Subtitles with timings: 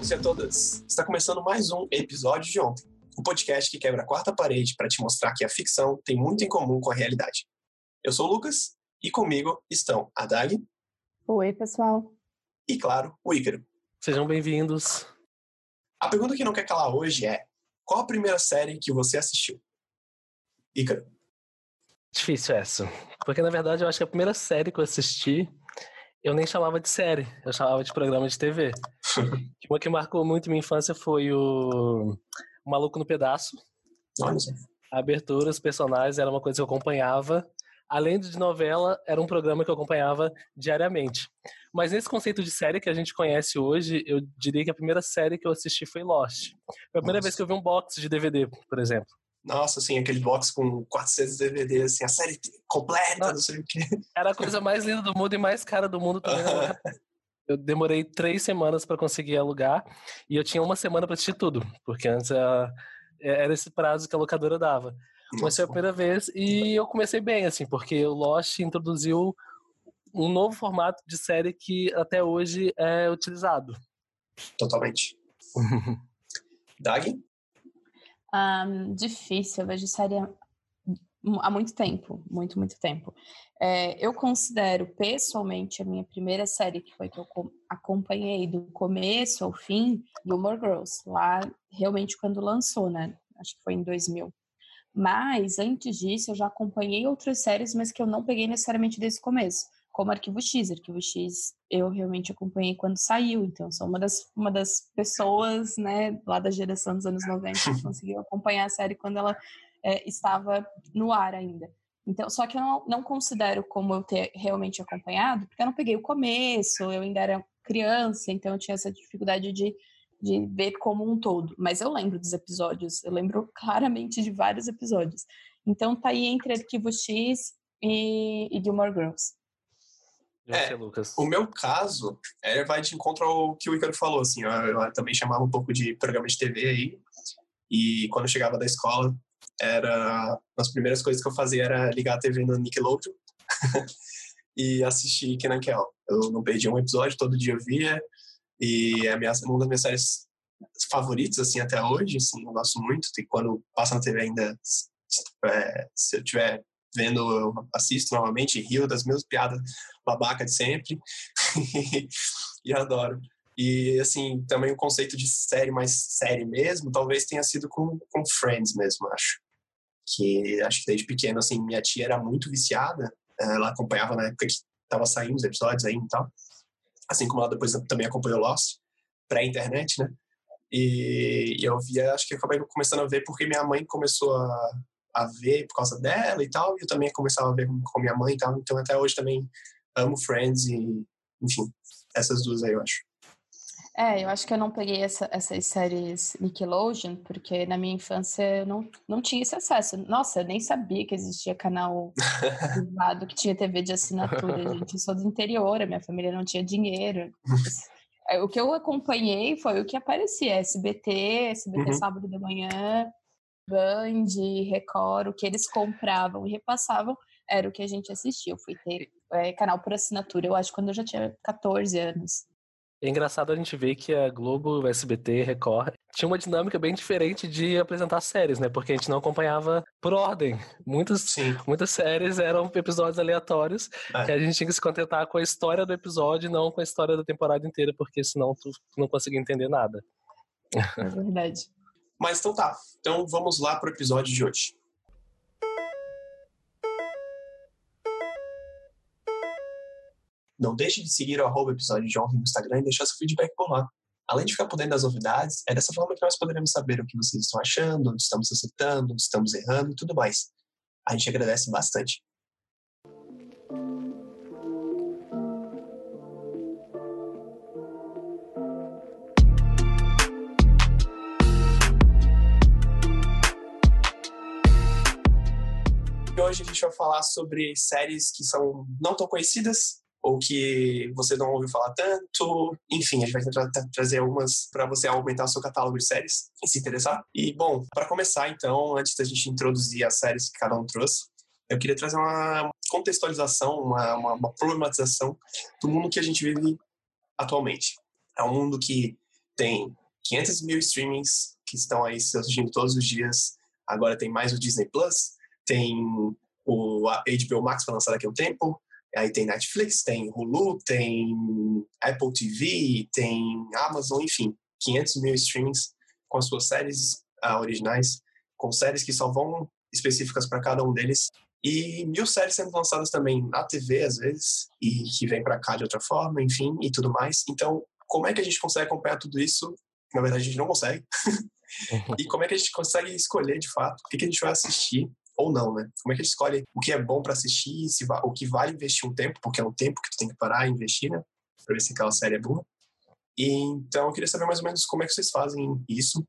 [0.00, 0.84] todos e a todas!
[0.88, 2.84] Está começando mais um episódio de ontem,
[3.18, 6.16] o um podcast que quebra a quarta parede para te mostrar que a ficção tem
[6.16, 7.46] muito em comum com a realidade.
[8.02, 10.58] Eu sou o Lucas e comigo estão a Dali.
[11.26, 12.14] Oi, pessoal.
[12.66, 13.62] E claro, o Ícaro.
[14.00, 15.06] Sejam bem-vindos.
[16.00, 17.44] A pergunta que não quer calar hoje é:
[17.84, 19.60] qual a primeira série que você assistiu?
[20.74, 21.04] Ícaro.
[22.10, 22.88] Difícil essa.
[23.26, 25.46] Porque, na verdade, eu acho que a primeira série que eu assisti,
[26.22, 28.72] eu nem chamava de série, eu chamava de programa de TV.
[29.70, 32.16] Uma que marcou muito minha infância foi o,
[32.64, 33.56] o Maluco no Pedaço.
[34.20, 34.36] Olha
[34.92, 37.46] A abertura, os personagens, era uma coisa que eu acompanhava.
[37.88, 41.28] Além de novela, era um programa que eu acompanhava diariamente.
[41.72, 45.02] Mas nesse conceito de série que a gente conhece hoje, eu diria que a primeira
[45.02, 46.52] série que eu assisti foi Lost.
[46.92, 47.26] Foi a primeira Nossa.
[47.26, 49.08] vez que eu vi um box de DVD, por exemplo.
[49.44, 53.32] Nossa, assim, aquele box com 400 DVDs, assim, a série completa, Nossa.
[53.32, 53.80] não sei o quê.
[54.16, 56.44] Era a coisa mais linda do mundo e mais cara do mundo também.
[56.44, 56.74] né?
[57.48, 59.84] Eu demorei três semanas para conseguir alugar
[60.28, 62.72] e eu tinha uma semana para assistir tudo, porque antes ah,
[63.20, 64.94] era esse prazo que a locadora dava.
[65.40, 69.34] Mas foi a primeira vez e eu comecei bem, assim, porque o Lost introduziu
[70.12, 73.76] um novo formato de série que até hoje é utilizado.
[74.58, 75.16] Totalmente.
[76.80, 77.18] Dag?
[78.32, 80.16] Ahn, difícil, eu vejo série
[81.40, 83.14] há, muito tempo, muito, muito tempo.
[83.60, 88.62] É, eu considero pessoalmente a minha primeira série, que foi que eu co- acompanhei do
[88.72, 93.16] começo ao fim, Gilmore Girls, lá realmente quando lançou, né?
[93.38, 94.32] Acho que foi em 2000.
[94.94, 99.20] Mas antes disso, eu já acompanhei outras séries, mas que eu não peguei necessariamente desde
[99.20, 100.70] o começo, como Arquivo X.
[100.70, 106.20] Arquivo X eu realmente acompanhei quando saiu, então sou uma das, uma das pessoas, né,
[106.26, 109.36] lá da geração dos anos 90 que conseguiu acompanhar a série quando ela
[109.84, 111.70] é, estava no ar ainda.
[112.06, 115.74] Então, só que eu não, não considero como eu ter realmente acompanhado, porque eu não
[115.74, 119.76] peguei o começo, eu ainda era criança, então eu tinha essa dificuldade de,
[120.20, 121.54] de ver como um todo.
[121.58, 125.24] Mas eu lembro dos episódios, eu lembro claramente de vários episódios.
[125.64, 129.34] Então tá aí entre Arquivo X e, e Gilmore Girls.
[130.50, 131.14] Você, Lucas?
[131.16, 134.92] O meu caso é, vai de encontro ao que o Ícaro falou, assim, eu, eu
[134.92, 136.98] também chamava um pouco de programa de TV aí,
[137.70, 139.14] e quando eu chegava da escola,
[139.60, 143.12] era, das primeiras coisas que eu fazia era ligar a TV no Nickelodeon
[144.56, 145.86] e assistir Kenan Kel.
[146.08, 148.02] Eu não perdia um episódio, todo dia eu via,
[148.58, 150.26] e é minha, uma das minhas séries
[150.90, 154.58] favoritas, assim, até hoje, assim, eu gosto muito, e quando passa na TV ainda,
[155.46, 156.62] é, se eu tiver
[156.94, 159.60] vendo, eu assisto novamente rio das mesmas piadas
[160.04, 160.98] babaca de sempre
[162.64, 163.20] e adoro.
[163.56, 168.22] E, assim, também o conceito de série mais série mesmo, talvez tenha sido com, com
[168.26, 169.40] Friends mesmo, acho.
[170.06, 174.46] Que acho que desde pequeno, assim, minha tia era muito viciada, ela acompanhava na época
[174.46, 174.54] que
[174.88, 176.32] tava saindo os episódios aí e tal.
[177.08, 178.78] Assim como ela depois também acompanhou Lost,
[179.28, 180.08] pré-internet, né?
[180.72, 184.70] E eu via, acho que acabei começando a ver porque minha mãe começou a,
[185.14, 188.00] a ver por causa dela e tal, e eu também começava a ver com, com
[188.00, 189.48] minha mãe e tal, então até hoje também
[189.96, 190.76] amo Friends e,
[191.42, 191.72] enfim,
[192.14, 193.02] essas duas aí eu acho.
[193.96, 198.58] É, eu acho que eu não peguei essa- essas séries Nickelodeon, porque na minha infância
[198.58, 199.96] eu não, não tinha esse acesso.
[199.96, 202.14] Nossa, eu nem sabia que existia canal
[202.72, 204.94] privado, que tinha TV de assinatura, gente.
[204.94, 207.34] Eu sou do interior, a minha família não tinha dinheiro.
[208.28, 211.10] É, O que eu acompanhei foi o que aparecia, SBT,
[211.50, 211.92] SBT Uhum.
[211.98, 213.10] sábado de manhã,
[213.70, 214.26] Band,
[214.68, 217.16] Record, o que eles compravam e repassavam
[217.48, 218.52] era o que a gente assistia.
[218.52, 222.44] Eu fui ter é, canal por assinatura, eu acho, quando eu já tinha 14 anos.
[223.02, 226.92] É engraçado a gente ver que a Globo, o SBT, Record tinha uma dinâmica bem
[226.92, 228.68] diferente de apresentar séries, né?
[228.68, 230.58] Porque a gente não acompanhava por ordem.
[230.84, 234.24] Muitas, Sim, muitas séries eram episódios aleatórios É.
[234.26, 236.80] que a gente tinha que se contentar com a história do episódio e não com
[236.80, 240.04] a história da temporada inteira, porque senão tu não conseguia entender nada.
[240.98, 241.70] É verdade.
[242.20, 242.76] Mas então tá.
[243.00, 244.76] Então vamos lá pro episódio de hoje.
[250.58, 253.50] Não deixe de seguir o arroba episódio de ontem no Instagram e deixar seu feedback
[253.56, 253.88] por lá.
[254.28, 257.06] Além de ficar por dentro das novidades, é dessa forma que nós poderemos saber o
[257.06, 260.50] que vocês estão achando, onde estamos acertando, onde estamos errando e tudo mais.
[261.08, 262.22] A gente agradece bastante.
[276.50, 281.36] Hoje a gente vai falar sobre séries que são não tão conhecidas ou que você
[281.36, 282.76] não ouviu falar tanto.
[282.90, 286.04] Enfim, a gente vai tentar tra- trazer algumas para você aumentar o seu catálogo de
[286.04, 287.24] séries e se interessar.
[287.34, 291.26] E, bom, para começar, então, antes da gente introduzir as séries que cada um trouxe,
[291.70, 295.38] eu queria trazer uma contextualização, uma, uma, uma problematização
[295.80, 296.76] do mundo que a gente vive
[297.38, 297.94] atualmente.
[298.36, 299.16] É um mundo que
[299.56, 303.56] tem 500 mil streamings que estão aí surgindo todos os dias.
[303.88, 305.39] Agora tem mais o Disney Plus,
[305.70, 305.94] tem
[306.66, 308.82] o HBO Max para lançar daqui a um tempo.
[309.16, 311.32] Aí tem Netflix, tem Hulu, tem
[312.02, 315.94] Apple TV, tem Amazon, enfim, 500 mil streamings
[316.28, 318.20] com as suas séries uh, originais,
[318.56, 321.30] com séries que só vão específicas para cada um deles
[321.62, 325.76] e mil séries sendo lançadas também na TV às vezes e que vem para cá
[325.76, 327.44] de outra forma, enfim, e tudo mais.
[327.48, 329.74] Então, como é que a gente consegue acompanhar tudo isso?
[330.14, 331.04] Na verdade, a gente não consegue.
[332.18, 334.40] e como é que a gente consegue escolher de fato o que, que a gente
[334.40, 335.88] vai assistir ou não, né?
[336.02, 338.46] Como é que a gente escolhe o que é bom para assistir, se o que
[338.46, 341.10] vale investir um tempo, porque é um tempo que tu tem que parar e investir,
[341.10, 341.22] né?
[341.64, 342.64] Para ver se aquela série é boa.
[343.36, 346.24] E, então, eu queria saber mais ou menos como é que vocês fazem isso.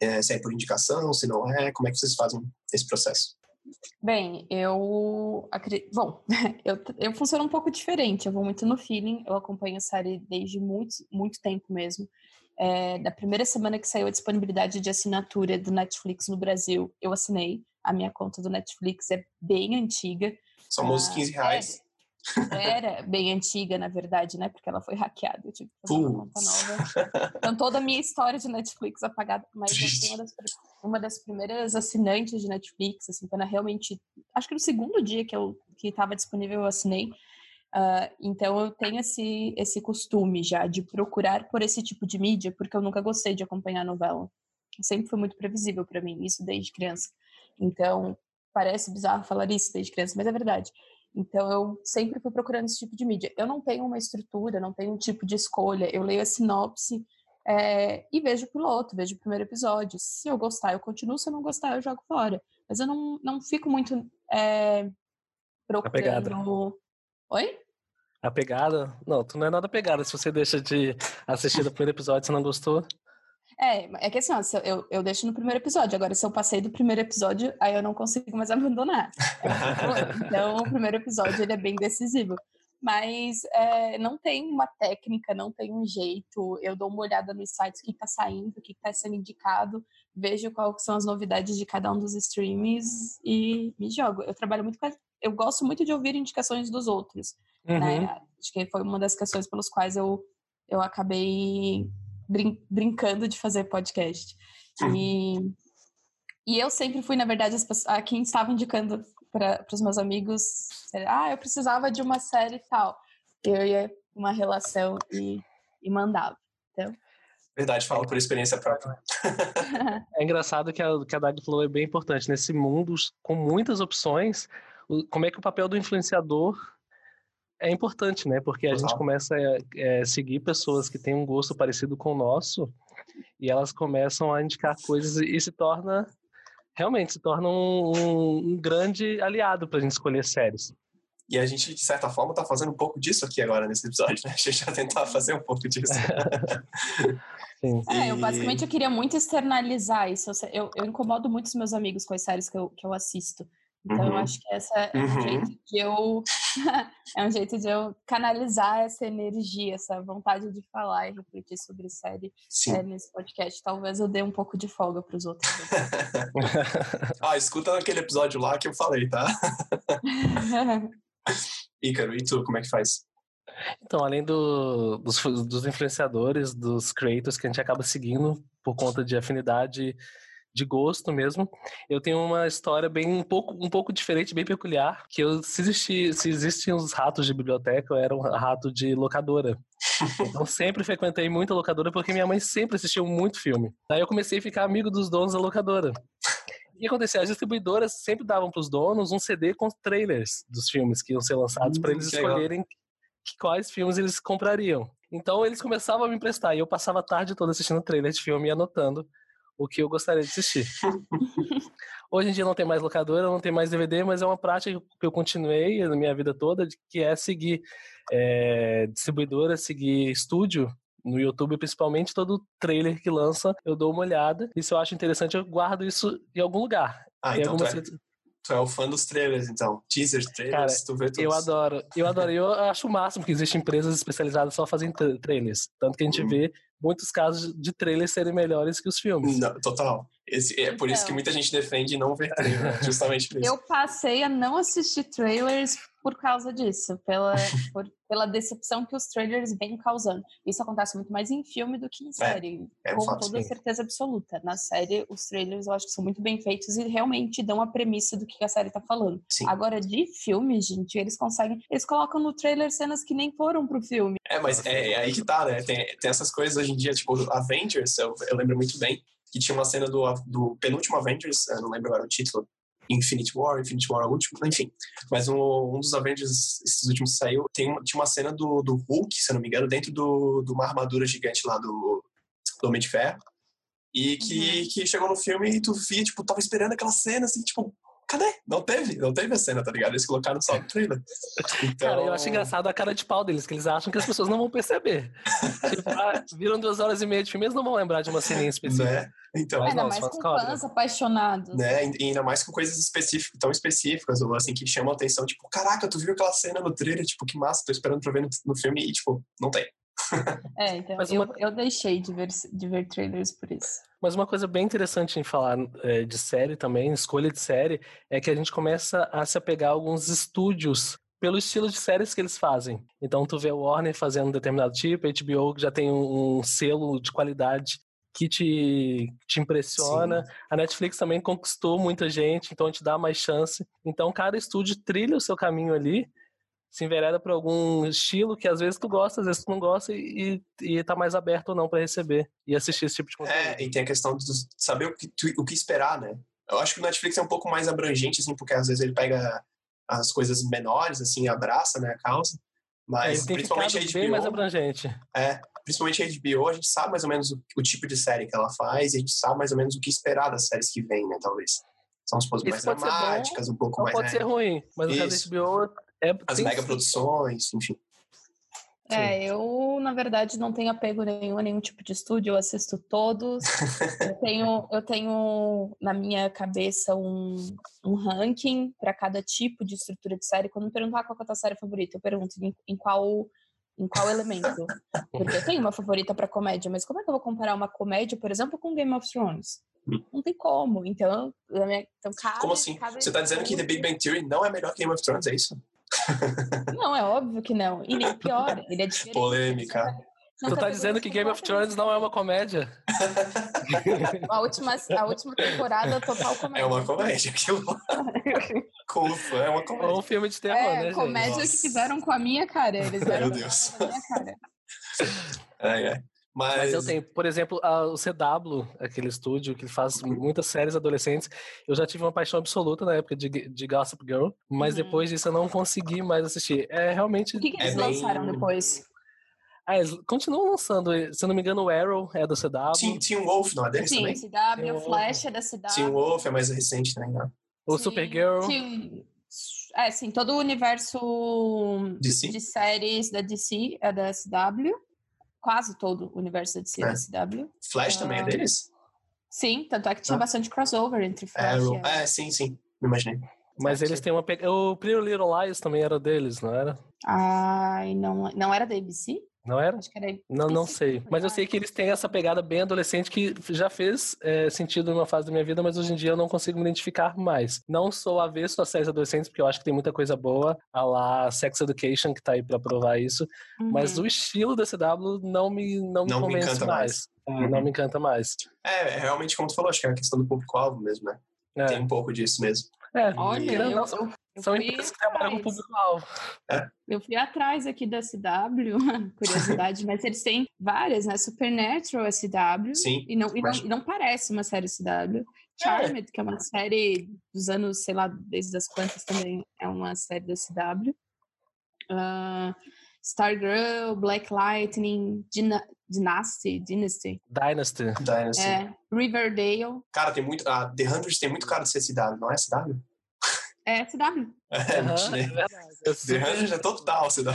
[0.00, 2.40] É, se é por indicação, se não é, como é que vocês fazem
[2.72, 3.36] esse processo?
[4.02, 5.90] Bem, eu acredito.
[5.94, 6.24] Bom,
[6.64, 8.26] eu, eu funciono um pouco diferente.
[8.26, 9.24] Eu vou muito no feeling.
[9.26, 12.08] Eu acompanho a série desde muito, muito tempo mesmo.
[12.58, 17.12] É, da primeira semana que saiu a disponibilidade de assinatura do Netflix no Brasil, eu
[17.12, 17.62] assinei.
[17.82, 20.32] A minha conta do Netflix é bem antiga.
[20.68, 21.82] São uns 15 reais.
[22.52, 24.48] É, era bem antiga, na verdade, né?
[24.48, 25.42] Porque ela foi hackeada.
[25.44, 27.32] Eu tive que fazer uma conta nova.
[27.36, 29.44] Então, toda a minha história de Netflix apagada.
[29.52, 30.34] Mas eu fui uma das,
[30.82, 34.00] uma das primeiras assinantes de Netflix, assim, quando realmente.
[34.34, 37.06] Acho que no segundo dia que eu que estava disponível, eu assinei.
[37.74, 42.52] Uh, então, eu tenho esse, esse costume já de procurar por esse tipo de mídia,
[42.52, 44.30] porque eu nunca gostei de acompanhar novela.
[44.80, 47.10] Sempre foi muito previsível para mim, isso desde criança.
[47.62, 48.16] Então,
[48.52, 50.70] parece bizarro falar isso desde criança, mas é verdade.
[51.14, 53.32] Então eu sempre fui procurando esse tipo de mídia.
[53.36, 55.94] Eu não tenho uma estrutura, não tenho um tipo de escolha.
[55.94, 57.04] Eu leio a sinopse
[57.46, 59.98] é, e vejo o piloto, vejo o primeiro episódio.
[59.98, 61.18] Se eu gostar, eu continuo.
[61.18, 62.42] Se eu não gostar, eu jogo fora.
[62.68, 64.90] Mas eu não, não fico muito é,
[65.66, 66.18] procurando.
[66.18, 66.74] Apegada.
[67.30, 67.58] Oi?
[68.22, 68.96] A pegada?
[69.06, 70.04] Não, tu não é nada pegada.
[70.04, 72.86] Se você deixa de assistir o primeiro episódio e você não gostou.
[73.60, 75.96] É, é que assim, ó, eu, eu deixo no primeiro episódio.
[75.96, 79.10] Agora, se eu passei do primeiro episódio, aí eu não consigo mais abandonar.
[80.26, 82.36] então, o primeiro episódio ele é bem decisivo.
[82.82, 86.58] Mas é, não tem uma técnica, não tem um jeito.
[86.60, 89.84] Eu dou uma olhada nos sites, o que está saindo, o que está sendo indicado,
[90.14, 94.22] vejo quais são as novidades de cada um dos streams e me jogo.
[94.22, 94.86] Eu trabalho muito com.
[94.86, 97.36] A, eu gosto muito de ouvir indicações dos outros.
[97.64, 97.74] Né?
[97.74, 97.80] Uhum.
[97.80, 98.20] Né?
[98.40, 100.20] Acho que foi uma das questões pelas quais eu,
[100.68, 101.88] eu acabei
[102.32, 104.36] brin brincando de fazer podcast.
[104.94, 105.38] E,
[106.46, 110.42] e eu sempre fui, na verdade, as a quem estava indicando para os meus amigos,
[111.06, 112.98] ah, eu precisava de uma série e tal.
[113.44, 115.40] Eu ia uma relação e,
[115.82, 116.36] e mandava.
[116.72, 116.94] Então,
[117.54, 118.98] Verdade, falo por experiência própria.
[120.16, 122.28] é engraçado que a, que a Dag falou é bem importante.
[122.28, 124.48] Nesse mundo com muitas opções,
[125.10, 126.58] como é que o papel do influenciador
[127.62, 128.40] é importante, né?
[128.40, 132.16] Porque a gente começa a é, seguir pessoas que têm um gosto parecido com o
[132.16, 132.68] nosso
[133.40, 136.06] e elas começam a indicar coisas e, se torna
[136.74, 140.74] realmente se torna um, um grande aliado para a gente escolher séries.
[141.28, 144.20] E a gente, de certa forma, está fazendo um pouco disso aqui agora nesse episódio,
[144.24, 144.32] né?
[144.34, 145.92] A gente vai tentar fazer um pouco disso.
[147.60, 147.82] Sim.
[147.88, 150.30] É, eu basicamente eu queria muito externalizar isso.
[150.52, 153.46] Eu, eu incomodo muito os meus amigos com as séries que eu, que eu assisto.
[153.84, 154.12] Então, uhum.
[154.12, 155.20] eu acho que essa é um uhum.
[155.22, 156.22] jeito de eu
[157.16, 161.88] é um jeito de eu canalizar essa energia, essa vontade de falar e refletir sobre
[161.90, 162.32] série
[162.68, 163.60] é, nesse podcast.
[163.62, 165.50] Talvez eu dê um pouco de folga para os outros.
[167.20, 169.26] ah, escuta aquele episódio lá que eu falei, tá?
[171.82, 173.04] Ícaro, e tu, como é que faz?
[173.82, 179.04] Então, além do, dos, dos influenciadores, dos creators que a gente acaba seguindo por conta
[179.04, 179.96] de afinidade
[180.54, 181.48] de gosto mesmo.
[181.88, 185.62] Eu tenho uma história bem um pouco, um pouco diferente, bem peculiar, que eu se
[185.62, 189.58] existi, se existem os ratos de biblioteca, eu era um rato de locadora.
[190.20, 193.72] Então sempre frequentei muito a locadora porque minha mãe sempre assistiu muito filme.
[193.88, 195.92] Daí eu comecei a ficar amigo dos donos da locadora.
[196.74, 197.20] O que acontecia?
[197.20, 201.20] As distribuidoras sempre davam para os donos um CD com trailers dos filmes que iam
[201.20, 202.64] ser lançados para eles escolherem
[203.38, 204.90] quais filmes eles comprariam.
[205.10, 208.20] Então eles começavam a me emprestar e eu passava a tarde toda assistindo trailer de
[208.20, 209.06] filme e anotando
[209.58, 210.66] o que eu gostaria de assistir.
[212.10, 214.80] Hoje em dia não tem mais locadora, não tem mais DVD, mas é uma prática
[215.00, 217.62] que eu continuei na minha vida toda, que é seguir
[218.10, 220.70] é, distribuidora, seguir estúdio
[221.04, 224.50] no YouTube, principalmente todo trailer que lança, eu dou uma olhada.
[224.54, 227.04] E se eu acho interessante, eu guardo isso em algum lugar.
[227.22, 227.72] Ah, então algumas...
[227.72, 227.98] tu, é,
[228.44, 229.82] tu é o fã dos trailers, então.
[229.88, 231.18] Teasers, trailers, Cara, tu vê todos.
[231.18, 231.82] Eu adoro.
[231.96, 232.30] Eu adoro.
[232.30, 235.68] Eu acho o máximo que existem empresas especializadas só fazendo trailers.
[235.80, 236.28] Tanto que a gente uhum.
[236.28, 239.38] vê muitos casos de trailers serem melhores que os filmes.
[239.38, 240.08] Não, total.
[240.26, 241.14] Esse, é por então, isso que então.
[241.14, 243.50] muita gente defende não ver trailer, justamente por isso.
[243.50, 247.34] Eu passei a não assistir trailers por causa disso, pela,
[247.72, 250.22] por, pela decepção que os trailers vêm causando.
[250.46, 253.48] Isso acontece muito mais em filme do que em série, é, é com toda sim.
[253.48, 254.40] certeza absoluta.
[254.44, 257.66] Na série, os trailers eu acho que são muito bem feitos e realmente dão a
[257.66, 259.22] premissa do que a série tá falando.
[259.28, 259.48] Sim.
[259.48, 261.60] Agora, de filme, gente, eles conseguem.
[261.70, 264.16] Eles colocam no trailer cenas que nem foram pro filme.
[264.28, 265.62] É, mas é, é aí que tá, né?
[265.62, 269.38] Tem, tem essas coisas hoje em dia, tipo, Avengers, eu, eu lembro muito bem, que
[269.38, 272.46] tinha uma cena do, do penúltimo Avengers, eu não lembro agora o título,
[272.94, 274.70] Infinite War, Infinite War é o último, enfim.
[275.10, 278.62] Mas um, um dos Avengers, esses últimos que saiu, tem, uma- tinha uma cena do,
[278.62, 282.04] do Hulk, se eu não me engano, dentro do, de uma armadura gigante lá do,
[282.62, 283.18] do Homem de Ferro.
[283.94, 287.42] E que, que chegou no filme e tu via, tipo, tava esperando aquela cena, assim,
[287.42, 287.74] tipo,
[288.12, 288.34] cadê?
[288.46, 289.92] Não teve, não teve a cena, tá ligado?
[289.92, 291.02] Eles colocaram só no trailer.
[291.62, 294.06] Então, Cara, eu acho engraçado a cara de pau deles, que eles acham que as
[294.06, 295.10] pessoas não vão perceber.
[295.70, 298.20] tipo, ah, viram duas horas e meia de filme, eles não vão lembrar de uma
[298.20, 298.90] ceninha específica.
[298.90, 299.10] Né?
[299.34, 301.56] Então, Mas Ainda não, mais com fãs apaixonados.
[301.56, 301.86] né?
[301.98, 305.48] E ainda mais com coisas específicas, tão específicas, ou assim, que chamam a atenção, tipo,
[305.48, 308.28] caraca, tu viu aquela cena no trailer, tipo, que massa, tô esperando pra ver no,
[308.46, 309.66] no filme, e, tipo, não tem.
[310.58, 313.80] É, então Mas eu, uma- eu deixei de ver, de ver trailers por isso.
[314.00, 318.20] Mas uma coisa bem interessante em falar é, de série também, escolha de série, é
[318.20, 322.20] que a gente começa a se apegar a alguns estúdios pelo estilo de séries que
[322.20, 322.82] eles fazem.
[323.00, 326.38] Então tu vê o Warner fazendo um determinado tipo, a HBO que já tem um,
[326.38, 327.78] um selo de qualidade
[328.14, 330.24] que te, te impressiona.
[330.50, 333.64] A Netflix também conquistou muita gente, então te dá mais chance.
[333.84, 336.06] Então cada estúdio trilha o seu caminho ali,
[336.72, 339.92] se envereda por algum estilo que às vezes tu gosta, às vezes tu não gosta
[339.92, 343.36] e, e, tá mais aberto ou não para receber e assistir esse tipo de conteúdo.
[343.36, 344.24] É, e tem a questão de
[344.56, 346.18] saber o que, o que esperar, né?
[346.50, 348.94] Eu acho que o Netflix é um pouco mais abrangente, assim, porque às vezes ele
[348.94, 349.44] pega
[349.86, 352.38] as coisas menores, assim, abraça, né, a causa.
[352.88, 355.00] Mas Ele tem principalmente a ficado bem mais HBO, abrangente.
[355.14, 358.26] é, principalmente a HBO, a gente sabe mais ou menos o, o tipo de série
[358.26, 360.70] que ela faz, e a gente sabe mais ou menos o que esperar das séries
[360.70, 361.60] que vêm, né, talvez.
[362.06, 364.90] São as coisas mais ser bom, dramáticas, um pouco mais, pode né, ser ruim, mas
[364.90, 366.14] o caso da HBO é.
[366.26, 367.76] as mega produções, enfim.
[368.90, 372.76] É, eu, na verdade, não tenho apego nenhum a nenhum tipo de estúdio, eu assisto
[372.76, 373.42] todos.
[374.00, 377.36] eu, tenho, eu tenho na minha cabeça um,
[377.82, 380.50] um ranking para cada tipo de estrutura de série.
[380.50, 383.26] Quando me perguntar qual é a tua série favorita, eu pergunto em, em qual
[383.78, 384.66] em qual elemento.
[385.10, 387.68] Porque eu tenho uma favorita para comédia, mas como é que eu vou comparar uma
[387.68, 389.62] comédia, por exemplo, com Game of Thrones?
[389.88, 390.02] Hum.
[390.12, 390.84] Não tem como.
[390.84, 392.74] Então, na minha- então cabe, Como assim?
[392.76, 395.02] cabe- Você tá dizendo que The Big Bang Theory não é melhor que Game of
[395.02, 395.58] Thrones, é isso?
[396.74, 397.82] Não, é óbvio que não.
[397.86, 399.14] E nem pior, ele é diferente.
[399.14, 399.94] Polêmica.
[400.36, 402.68] São Tu tá dizendo que Game of Thrones não é uma comédia?
[404.28, 406.62] A última, a última temporada total comédia.
[406.64, 409.96] É uma comédia, aquilo é uma comédia.
[409.96, 410.94] um filme de terror, É, né, gente?
[410.94, 411.56] comédia que Nossa.
[411.58, 412.76] fizeram com a minha cara.
[412.76, 413.68] Eles Meu Deus.
[413.78, 414.36] com a minha cara.
[415.60, 416.02] É, é.
[416.34, 420.74] Mas, Mas eu tenho, por exemplo, a- o CW, aquele estúdio que faz muitas séries
[420.74, 421.28] adolescentes.
[421.68, 424.82] Eu já tive uma paixão absoluta na época de, de Gossip Girl, mas Uhum.
[424.84, 426.66] depois disso eu não consegui mais assistir.
[426.70, 427.36] É realmente.
[427.36, 428.82] O que, que É eles bem- lançaram depois?
[429.66, 430.90] Ah, eles continuam lançando.
[431.14, 432.72] Se eu não me engano, o Arrow é do CW.
[432.78, 434.14] Teen, Teen Wolf, não é deles Sim, também?
[434.14, 435.74] CW, Tem Flash é da CW.
[435.74, 437.06] Teen Wolf é mais recente né?
[437.66, 438.40] O Sim, Supergirl.
[438.42, 439.04] sim.
[439.76, 440.98] É, sim, todo o universo
[442.00, 442.28] DC?
[442.28, 444.72] de séries da DC é da CW.
[445.42, 446.92] Quase todo o universo da DC é, É.
[446.92, 447.50] da CW.
[447.70, 448.24] Flash também é Ah.
[448.24, 448.70] deles?
[449.28, 450.18] Sim, tanto é que tinha Ah.
[450.18, 451.74] bastante crossover entre Flash Arrow.
[451.74, 451.86] e Arrow.
[451.86, 452.50] É, sim, sim.
[452.80, 453.20] Me imaginei.
[453.60, 454.50] Mas eles têm uma pegada.
[454.50, 456.78] O Pretty Little Lies também era deles, não era?
[457.04, 459.22] Ai, não, não era da ABC?
[459.44, 459.76] Não era?
[459.76, 461.02] Acho que era Não, não sei.
[461.10, 464.92] Mas eu sei que eles têm essa pegada bem adolescente que já fez é, sentido
[464.94, 467.60] numa fase da minha vida, mas hoje em dia eu não consigo me identificar mais.
[467.68, 470.84] Não sou avesso a séries adolescentes, porque eu acho que tem muita coisa boa, a
[470.84, 473.26] lá Sex Education, que tá aí pra provar isso.
[473.60, 474.04] Mas Uhum.
[474.04, 477.08] o estilo da CW não me, não me Não me convence encanta mais.
[477.26, 477.44] mais.
[477.44, 478.36] É, Não me encanta mais.
[478.64, 481.18] É, é realmente como tu falou, acho que é a questão do público-alvo mesmo, né?
[481.56, 482.68] É, Tem um pouco disso mesmo.
[482.94, 485.56] É Olha, eu, não, são, eu, são fui empresas que trabalham com atrás.
[485.56, 486.06] público-alvo.
[486.88, 488.78] Eu fui atrás aqui da CW,
[489.16, 491.16] curiosidade, mas eles têm várias, né?
[491.16, 492.74] Supernatural é CW.
[492.74, 493.04] Sim.
[493.08, 495.24] E não, e, não, e não parece uma série CW.
[495.60, 499.94] Charmed, que é uma série dos anos, sei lá, desde as quantas também é uma
[499.94, 500.94] série da CW.
[501.90, 502.54] Ah,
[503.02, 507.20] Stargirl, Black Lightning, Dyna- Dynasty, Dynasty.
[507.28, 507.84] Dynasty.
[508.00, 508.42] Dynasty.
[508.42, 509.80] É, Riverdale.
[509.92, 510.48] Cara, tem muito.
[510.48, 512.80] A The Hundred tem muito cara de ser CW, não é CW?
[513.66, 514.32] É CW.
[514.52, 515.22] É, imaginei.
[515.22, 515.54] é verdade.
[515.82, 517.32] The super- Hundred é total CW.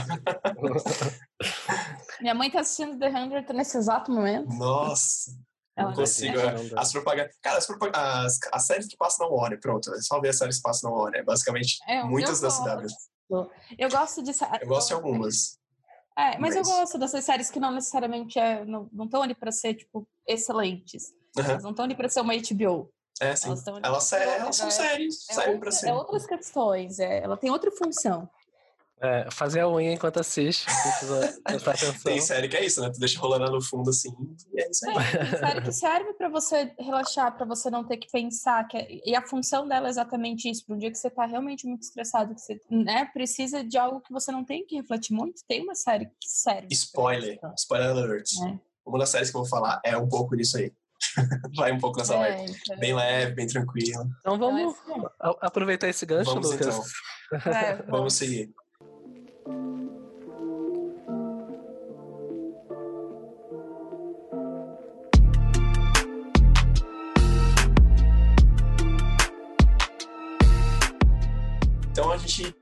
[2.20, 4.48] Minha mãe tá assistindo The 100 nesse exato momento.
[4.54, 5.30] Nossa.
[5.76, 6.38] Ela Não consigo.
[6.38, 6.54] é.
[6.76, 7.36] As propagandas.
[7.42, 9.92] Cara, as, propag- as, as séries que passam na Warner, pronto.
[9.94, 11.20] É só ver as séries que passam na Warner.
[11.20, 13.46] É basicamente É, muitas eu da CW.
[13.78, 15.57] Eu gosto de Eu gosto de algumas.
[16.18, 19.74] É, mas, eu gosto dessas séries que não necessariamente é, não estão ali pra ser,
[19.74, 21.14] tipo, excelentes.
[21.38, 21.50] Aham.
[21.50, 22.90] Elas não estão ali pra ser uma HBO.
[23.20, 23.48] É, sim.
[23.48, 25.26] Elas, Elas, é, elas são é- séries.
[25.30, 25.88] é, servem pra outra- ser.
[25.88, 28.28] é outras questões, é, ela tem outra função.
[29.00, 30.66] É, fazer a unha enquanto assiste.
[32.04, 32.90] Tem série que é isso, né?
[32.90, 34.10] Tu deixa rolando no fundo assim,
[34.52, 34.96] e é isso aí.
[34.96, 38.66] É, tem série que serve para você relaxar, para você não ter que pensar.
[38.66, 40.66] Que é, e a função dela é exatamente isso.
[40.66, 44.00] Para um dia que você tá realmente muito estressado, que você né, precisa de algo
[44.00, 46.68] que você não tem que refletir muito, tem uma série que serve.
[46.72, 48.26] Spoiler, spoiler alert.
[48.46, 48.58] É.
[48.84, 50.72] Uma das séries que eu vou falar é um pouco disso aí.
[51.56, 52.56] Vai um pouco nessa é, vibe.
[52.60, 52.78] Então...
[52.78, 54.10] Bem leve, bem tranquilo.
[54.20, 54.74] Então vamos
[55.40, 56.66] aproveitar esse gancho, vamos, Lucas.
[56.66, 57.52] Então.
[57.52, 57.90] É, vamos.
[57.90, 58.52] vamos seguir.
[72.28, 72.54] Gente,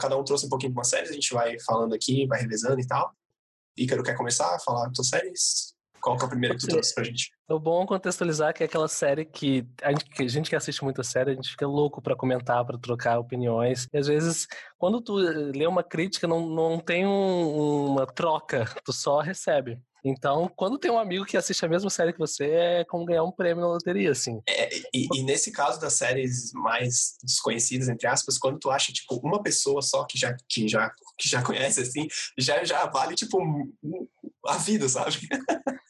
[0.00, 2.80] cada um trouxe um pouquinho de uma série, a gente vai falando aqui, vai revezando
[2.80, 3.12] e tal.
[3.76, 5.74] Ícaro quer começar a falar das suas séries?
[6.00, 7.30] Qual que é a primeira que tu trouxe pra gente?
[7.50, 10.84] É bom contextualizar que é aquela série que a gente, que a gente que assiste
[10.84, 13.88] muita série, a gente fica louco para comentar, para trocar opiniões.
[13.92, 14.46] E às vezes,
[14.78, 19.80] quando tu lê uma crítica, não, não tem um, uma troca, tu só recebe.
[20.08, 23.24] Então, quando tem um amigo que assiste a mesma série que você, é como ganhar
[23.24, 24.40] um prêmio na loteria, assim.
[24.48, 29.16] É, e, e, nesse caso das séries mais desconhecidas, entre aspas, quando tu acha, tipo,
[29.16, 32.06] uma pessoa só que já, que já, que já conhece, assim,
[32.38, 33.36] já, já vale, tipo,
[34.46, 35.16] a vida, sabe?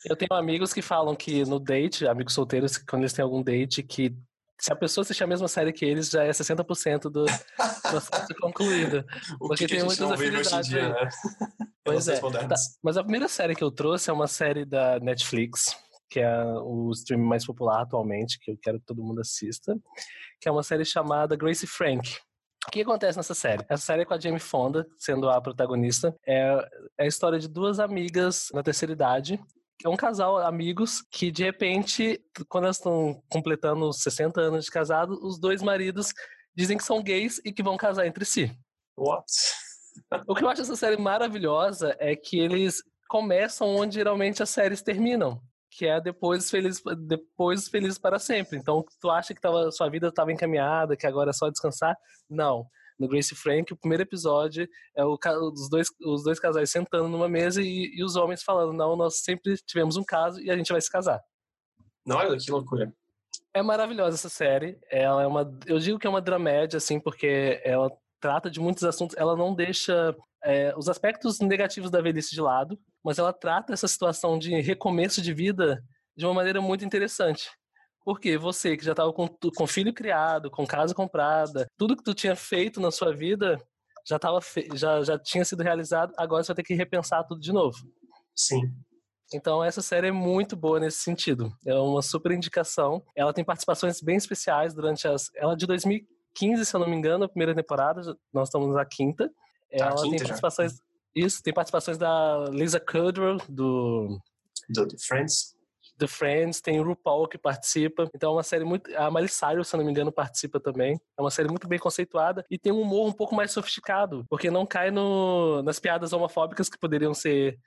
[0.08, 3.82] Eu tenho amigos que falam que no date, amigos solteiros, quando eles têm algum date,
[3.82, 4.16] que
[4.58, 7.24] se a pessoa assistir a mesma série que eles, já é 60% do
[7.82, 9.04] processo concluído.
[9.40, 10.68] o porque que tem muitas afinidades.
[10.68, 11.08] Dia, né?
[11.84, 12.18] Pois é.
[12.18, 12.56] Tá.
[12.82, 15.76] Mas a primeira série que eu trouxe é uma série da Netflix,
[16.10, 19.72] que é o stream mais popular atualmente, que eu quero que todo mundo assista,
[20.40, 22.16] que é uma série chamada Gracie Frank.
[22.66, 23.64] O que acontece nessa série?
[23.68, 26.12] Essa série é com a Jamie Fonda, sendo a protagonista.
[26.26, 29.40] É, é a história de duas amigas na terceira idade
[29.84, 35.18] é um casal, amigos, que de repente, quando elas estão completando 60 anos de casado,
[35.22, 36.12] os dois maridos
[36.54, 38.50] dizem que são gays e que vão casar entre si.
[38.96, 39.26] What?
[40.26, 44.82] O que eu acho essa série maravilhosa é que eles começam onde geralmente as séries
[44.82, 48.58] terminam, que é depois feliz, depois feliz para sempre.
[48.58, 51.96] Então, tu acha que tava, sua vida estava encaminhada, que agora é só descansar?
[52.28, 52.66] Não
[52.98, 55.18] no Grace Frank, o primeiro episódio é o,
[55.52, 59.18] os, dois, os dois casais sentando numa mesa e, e, os homens falando: Não, nós
[59.18, 61.20] sempre tivemos um caso e a gente vai se casar.
[62.08, 62.92] Olha que loucura.
[63.52, 64.78] É maravilhosa essa série.
[64.90, 65.58] Ela é uma.
[65.66, 69.16] Eu digo que é uma dramédia, assim, porque ela trata de muitos assuntos.
[69.16, 73.88] Ela não deixa é, os aspectos negativos da velhice de lado, mas ela trata essa
[73.88, 75.82] situação de recomeço de vida
[76.16, 77.50] de uma maneira muito interessante.
[78.06, 82.14] Porque você que já estava com, com filho criado, com casa comprada, tudo que tu
[82.14, 83.60] tinha feito na sua vida
[84.06, 84.38] já, tava
[84.74, 87.76] já, já tinha sido realizado, agora você vai ter que repensar tudo de novo.
[88.32, 88.60] Sim.
[89.34, 91.52] Então essa série é muito boa nesse sentido.
[91.66, 93.02] É uma super indicação.
[93.16, 95.28] Ela tem participações bem especiais durante as.
[95.34, 98.16] Ela é de 2015, se eu não me engano, a primeira temporada.
[98.32, 99.28] Nós estamos na quinta.
[99.68, 100.74] Ela quinta tem participações.
[100.74, 100.78] Já.
[101.16, 104.16] Isso, tem participações da Lisa Kudrow do.
[104.68, 105.55] Do Friends.
[105.98, 108.08] The Friends, tem o RuPaul que participa.
[108.14, 108.94] Então é uma série muito.
[108.96, 111.00] A Miley se não me engano, participa também.
[111.16, 114.50] É uma série muito bem conceituada e tem um humor um pouco mais sofisticado, porque
[114.50, 117.58] não cai no, nas piadas homofóbicas que poderiam ser.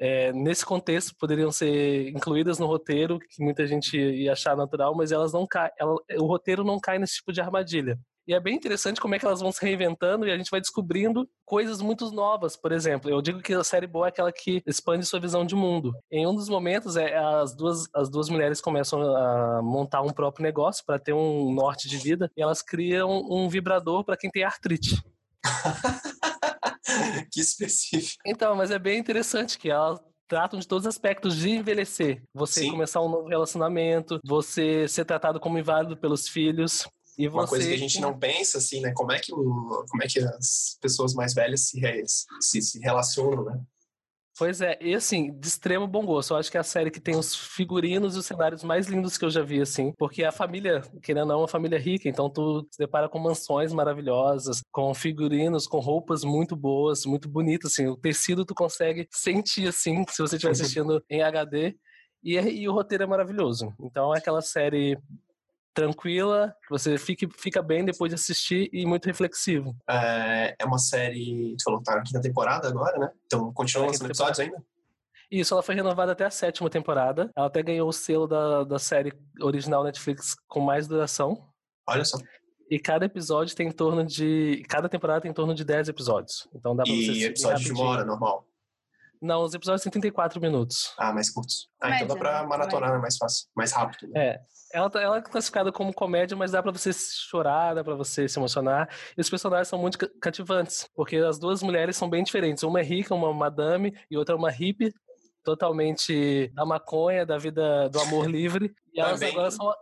[0.00, 5.12] É, nesse contexto, poderiam ser incluídas no roteiro, que muita gente ia achar natural, mas
[5.12, 5.70] elas não caem.
[5.78, 7.96] Ela, o roteiro não cai nesse tipo de armadilha.
[8.26, 10.60] E é bem interessante como é que elas vão se reinventando e a gente vai
[10.60, 12.56] descobrindo coisas muito novas.
[12.56, 15.54] Por exemplo, eu digo que a série boa é aquela que expande sua visão de
[15.54, 15.92] mundo.
[16.10, 20.44] Em um dos momentos, é, as, duas, as duas mulheres começam a montar um próprio
[20.44, 24.44] negócio para ter um norte de vida e elas criam um vibrador para quem tem
[24.44, 25.02] artrite.
[27.32, 28.22] que específico.
[28.26, 32.22] Então, mas é bem interessante que elas tratam de todos os aspectos de envelhecer.
[32.32, 32.70] Você Sim.
[32.70, 36.88] começar um novo relacionamento, você ser tratado como inválido pelos filhos.
[37.18, 38.92] E Uma coisa que a gente não pensa, assim, né?
[38.94, 41.80] Como é que, o, como é que as pessoas mais velhas se,
[42.40, 43.60] se, se relacionam, né?
[44.38, 46.32] Pois é, e assim, de extremo bom gosto.
[46.32, 49.18] Eu acho que é a série que tem os figurinos e os cenários mais lindos
[49.18, 49.92] que eu já vi, assim.
[49.98, 53.18] Porque a família, querendo ou não, é uma família rica, então tu se depara com
[53.18, 57.86] mansões maravilhosas, com figurinos, com roupas muito boas, muito bonitas, assim.
[57.88, 61.76] O tecido tu consegue sentir, assim, se você estiver assistindo em HD.
[62.24, 63.74] E, e, o roteiro é maravilhoso.
[63.80, 64.98] Então é aquela série
[65.74, 69.74] tranquila, que você fique, fica bem depois de assistir e muito reflexivo.
[69.88, 73.10] É, é uma série, tu falou que tá na quinta temporada agora, né?
[73.26, 74.62] Então continua lançando episódios ainda?
[75.30, 77.30] Isso, ela foi renovada até a sétima temporada.
[77.34, 81.48] Ela até ganhou o selo da, da série original Netflix com mais duração.
[81.86, 82.18] Olha só.
[82.70, 84.62] E cada episódio tem em torno de.
[84.68, 86.48] Cada temporada tem em torno de 10 episódios.
[86.54, 87.12] Então dá pra e você.
[87.12, 88.46] E episódio de uma hora, normal?
[89.22, 90.92] Não, os episódios têm 34 minutos.
[90.98, 91.68] Ah, mais curtos.
[91.80, 92.48] Ah, Comédia, então dá pra né?
[92.48, 93.46] maratonar, é mais fácil.
[93.54, 94.08] Mais rápido.
[94.10, 94.20] Né?
[94.30, 94.40] É.
[94.74, 98.28] Ela, tá- ela é classificada como comédia, mas dá pra você chorar, dá pra você
[98.28, 98.88] se emocionar.
[99.16, 102.62] E os personagens são muito ca- cativantes, porque as duas mulheres são bem diferentes.
[102.64, 104.92] Uma é rica, uma madame, e outra é uma hippie,
[105.44, 108.74] totalmente da maconha, da vida do amor livre.
[108.92, 109.72] E Ah, elas bem- agora são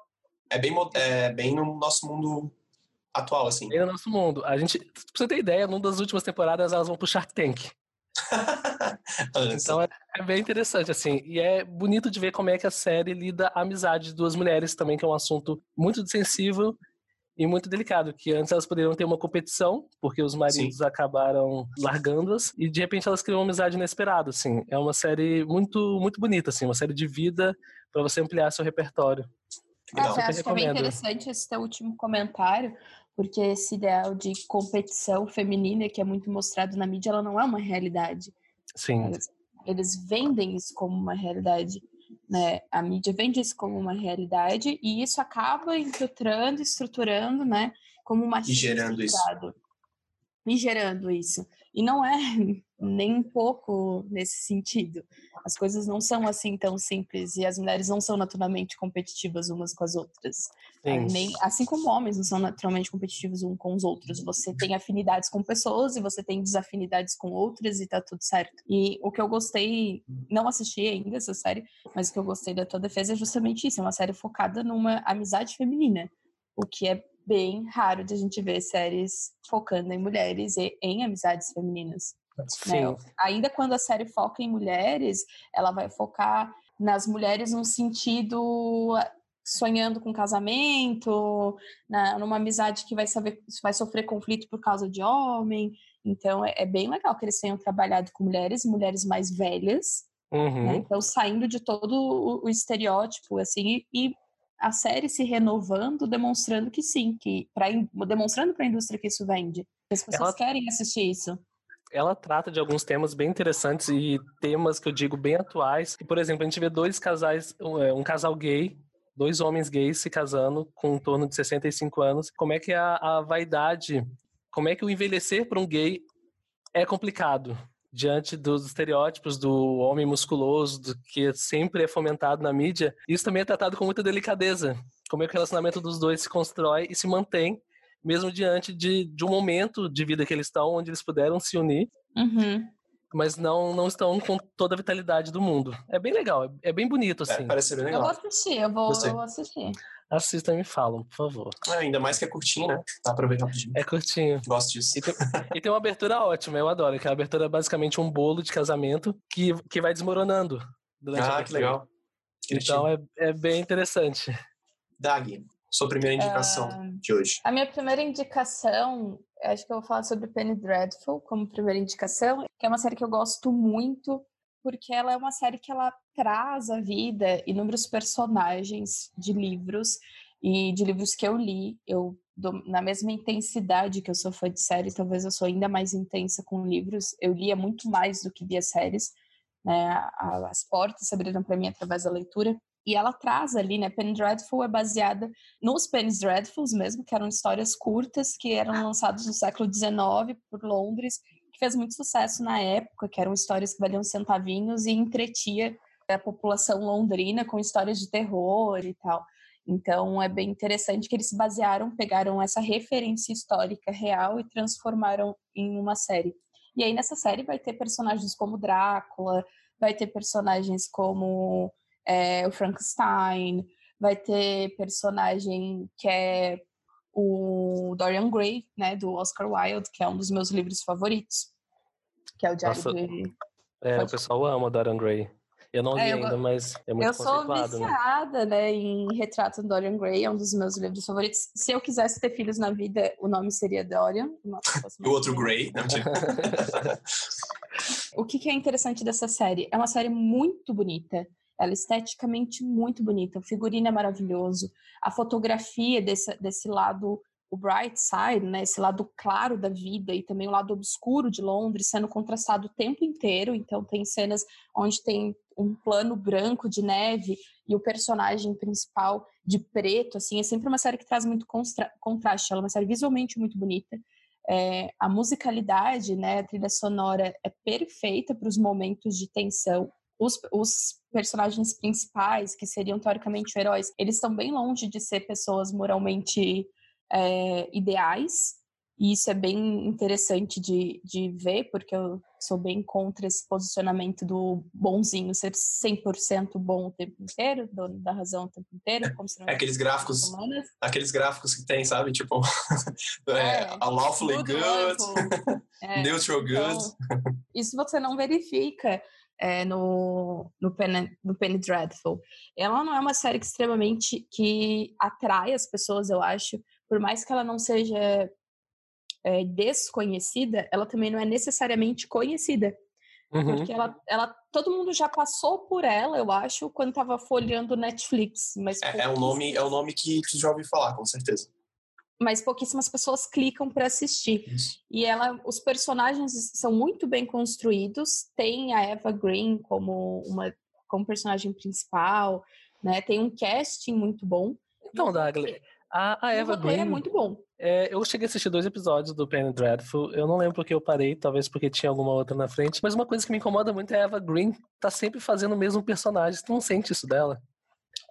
[0.50, 2.52] É bem, é bem no nosso mundo
[3.14, 3.68] atual, assim.
[3.68, 4.44] bem no nosso mundo.
[4.44, 7.70] A gente, pra você ter ideia, numa das últimas temporadas elas vão pro Shark Tank.
[9.52, 11.20] Então é, é bem interessante, assim.
[11.24, 14.34] E é bonito de ver como é que a série lida a amizade de duas
[14.34, 16.76] mulheres também, que é um assunto muito sensível
[17.36, 18.14] e muito delicado.
[18.16, 23.08] Que antes elas poderiam ter uma competição, porque os maridos acabaram largando-as, e de repente
[23.08, 24.62] elas criam uma amizade inesperada, assim.
[24.68, 27.56] É uma série muito, muito bonita, assim, uma série de vida
[27.92, 29.24] para você ampliar seu repertório.
[29.94, 30.12] Legal.
[30.12, 32.76] Acho, acho que é bem interessante esse teu último comentário,
[33.16, 37.44] porque esse ideal de competição feminina que é muito mostrado na mídia, ela não é
[37.44, 38.32] uma realidade.
[38.74, 39.28] Sim, Eles,
[39.66, 41.82] eles vendem isso como uma realidade.
[42.28, 42.60] Né?
[42.70, 47.72] A mídia vende isso como uma realidade e isso acaba infiltrando, estruturando, né?
[48.04, 49.16] Como uma E gerando isso.
[50.46, 51.46] E gerando isso.
[51.74, 52.16] E não é
[52.80, 55.04] nem um pouco nesse sentido.
[55.44, 59.74] As coisas não são assim tão simples e as mulheres não são naturalmente competitivas umas
[59.74, 60.48] com as outras.
[61.12, 64.22] Nem, assim como homens não são naturalmente competitivos uns com os outros.
[64.24, 68.62] Você tem afinidades com pessoas e você tem desafinidades com outras e tá tudo certo.
[68.68, 71.64] E o que eu gostei, não assisti ainda essa série,
[71.94, 73.80] mas o que eu gostei da tua defesa é justamente isso.
[73.80, 76.10] É uma série focada numa amizade feminina.
[76.56, 81.04] O que é bem raro de a gente ver séries focando em mulheres e em
[81.04, 82.14] amizades femininas.
[82.66, 82.96] Né?
[83.18, 85.24] Ainda quando a série foca em mulheres,
[85.54, 89.12] ela vai focar nas mulheres num sentido ah,
[89.44, 91.56] sonhando com casamento,
[91.88, 95.72] na, numa amizade que vai saber vai sofrer conflito por causa de homem.
[96.04, 100.66] Então é, é bem legal que eles tenham trabalhado com mulheres, mulheres mais velhas, Uhum.
[100.66, 100.76] né?
[100.76, 104.14] Então saindo de todo o, o estereótipo assim e, e
[104.60, 107.66] a série se renovando, demonstrando que sim, que pra,
[108.06, 109.66] demonstrando para a indústria que isso vende.
[109.90, 111.36] As pessoas Ela- querem assistir isso.
[111.92, 115.96] Ela trata de alguns temas bem interessantes e temas que eu digo bem atuais.
[116.06, 118.78] Por exemplo, a gente vê dois casais, um é, casal gay,
[119.16, 122.30] dois homens gays se casando com em torno de 65 anos.
[122.30, 124.06] Como é que a, a vaidade,
[124.50, 126.00] como é que o envelhecer para um gay
[126.72, 127.58] é complicado
[127.92, 132.94] diante dos estereótipos do homem musculoso, do que sempre é fomentado na mídia.
[133.08, 134.76] Isso também é tratado com muita delicadeza.
[135.10, 137.60] Como é que o relacionamento dos dois se constrói e se mantém
[138.04, 141.56] mesmo diante de, de um momento de vida que eles estão, onde eles puderam se
[141.58, 142.66] unir, Uhum.
[143.14, 145.72] mas não, não estão com toda a vitalidade do mundo.
[145.88, 147.46] É bem legal, é, é bem bonito, É, assim.
[147.46, 148.18] parece ser bem Eu vou legal.
[148.26, 149.72] assistir, eu vou, eu vou assistir.
[150.10, 151.50] Assistam e me falam, por favor.
[151.68, 152.82] É, ainda mais que é curtinho, né?
[153.04, 153.72] Dá pra ver rapidinho.
[153.76, 154.40] É curtinho.
[154.44, 154.98] Gosto disso.
[154.98, 155.14] E tem,
[155.54, 158.50] e tem uma abertura ótima, eu adoro, que a abertura é basicamente um bolo de
[158.50, 160.58] casamento que, que vai desmoronando
[161.00, 161.86] durante a Ah, que legal.
[162.50, 164.36] Então é, é bem interessante.
[164.98, 167.40] Dag, sua primeira indicação Ah, de hoje.
[167.44, 172.44] A minha primeira indicação, acho que eu vou falar sobre Penny Dreadful como primeira indicação,
[172.58, 174.24] que é uma série que eu gosto muito,
[174.62, 179.98] porque ela é uma série que ela traz à vida inúmeros personagens de livros
[180.42, 181.78] e de livros que eu li.
[181.86, 185.68] Eu dou- na mesma intensidade que eu sou fã de série, talvez eu sou ainda
[185.68, 187.14] mais intensa com livros.
[187.20, 189.12] Eu lia muito mais do que via séries.
[189.64, 189.90] Né?
[190.48, 192.56] As portas se abriram para mim através da leitura.
[192.86, 193.90] E ela traz ali, né?
[193.90, 195.30] Penny Dreadful é baseada
[195.62, 200.62] nos Penny Dreadfuls mesmo, que eram histórias curtas que eram lançadas no século XIX por
[200.62, 201.18] Londres,
[201.52, 205.76] que fez muito sucesso na época, que eram histórias que valiam centavinhos e entretia
[206.08, 209.24] a população londrina com histórias de terror e tal.
[209.66, 215.36] Então é bem interessante que eles se basearam, pegaram essa referência histórica real e transformaram
[215.54, 216.34] em uma série.
[216.76, 219.44] E aí nessa série vai ter personagens como Drácula,
[219.78, 221.72] vai ter personagens como
[222.06, 223.66] é, o Frankenstein,
[223.98, 226.60] vai ter personagem que é
[227.12, 231.48] o Dorian Gray, né, do Oscar Wilde, que é um dos meus livros favoritos,
[232.38, 233.34] que é o Diário Nossa, de...
[233.82, 235.30] É, Pode- o pessoal ama Dorian Gray.
[235.72, 237.62] Eu não li É, eu ainda, mas é muito Eu sou né?
[237.62, 241.48] viciada, né, em Retrato do Dorian Gray, é um dos meus livros favoritos.
[241.54, 244.30] Se eu quisesse ter filhos na vida, o nome seria Dorian.
[244.44, 244.62] Nossa,
[245.04, 245.82] o outro Grey, né?
[248.16, 249.68] O que, que é interessante dessa série?
[249.70, 251.26] É uma série muito bonita.
[251.60, 253.38] Ela é esteticamente muito bonita.
[253.38, 254.70] O figurino é maravilhoso.
[255.02, 257.20] A fotografia desse, desse lado,
[257.50, 258.62] o bright side, né?
[258.62, 262.70] Esse lado claro da vida e também o lado obscuro de Londres sendo contrastado o
[262.70, 263.54] tempo inteiro.
[263.54, 264.42] Então tem cenas
[264.74, 267.36] onde tem um plano branco de neve
[267.68, 270.40] e o personagem principal de preto, assim.
[270.40, 271.46] É sempre uma série que traz muito
[272.00, 272.52] contraste.
[272.52, 273.98] Ela é uma série visualmente muito bonita.
[274.48, 279.92] É, a musicalidade, né, a trilha sonora é perfeita para os momentos de tensão.
[280.20, 285.72] Os, os, personagens principais, que seriam teoricamente heróis, eles estão bem longe de ser pessoas
[285.72, 286.66] moralmente
[287.12, 288.60] é, ideais.
[288.96, 294.26] E isso é bem interessante de, de ver, porque eu sou bem contra esse posicionamento
[294.26, 299.06] do bonzinho ser 100% bom o tempo inteiro, dono da razão o tempo inteiro.
[299.46, 300.66] É aqueles gráficos, humanas.
[300.80, 302.12] aqueles gráficos que tem, sabe?
[302.12, 302.40] Tipo,
[303.28, 306.54] é, é, lawfully good, good é, neutral good.
[306.54, 309.02] Então, isso você não verifica
[309.40, 312.20] é, no, no, Penny, no Penny Dreadful.
[312.56, 317.24] Ela não é uma série que extremamente que atrai as pessoas, eu acho, por mais
[317.24, 318.30] que ela não seja
[319.24, 322.76] é, desconhecida, ela também não é necessariamente conhecida.
[323.32, 323.56] Uhum.
[323.56, 328.54] Porque ela, ela, todo mundo já passou por ela, eu acho, quando estava folheando Netflix.
[328.56, 331.48] Mas é, é, um nome, é um nome que tu já ouviu falar, com certeza.
[332.22, 334.44] Mas pouquíssimas pessoas clicam para assistir.
[334.52, 334.78] Isso.
[334.90, 338.26] E ela, os personagens são muito bem construídos.
[338.36, 340.54] Tem a Eva Green como uma
[340.86, 342.44] como personagem principal,
[342.82, 343.00] né?
[343.00, 344.56] Tem um casting muito bom.
[344.92, 346.80] Então, Dagli, a, a Eva é Green.
[346.80, 347.36] é muito bom.
[347.58, 350.12] É, eu cheguei a assistir dois episódios do Penny Dreadful.
[350.12, 352.80] Eu não lembro porque eu parei, talvez porque tinha alguma outra na frente.
[352.82, 355.58] Mas uma coisa que me incomoda muito é a Eva Green tá sempre fazendo o
[355.58, 356.42] mesmo personagem.
[356.44, 357.40] Tu não sente isso dela?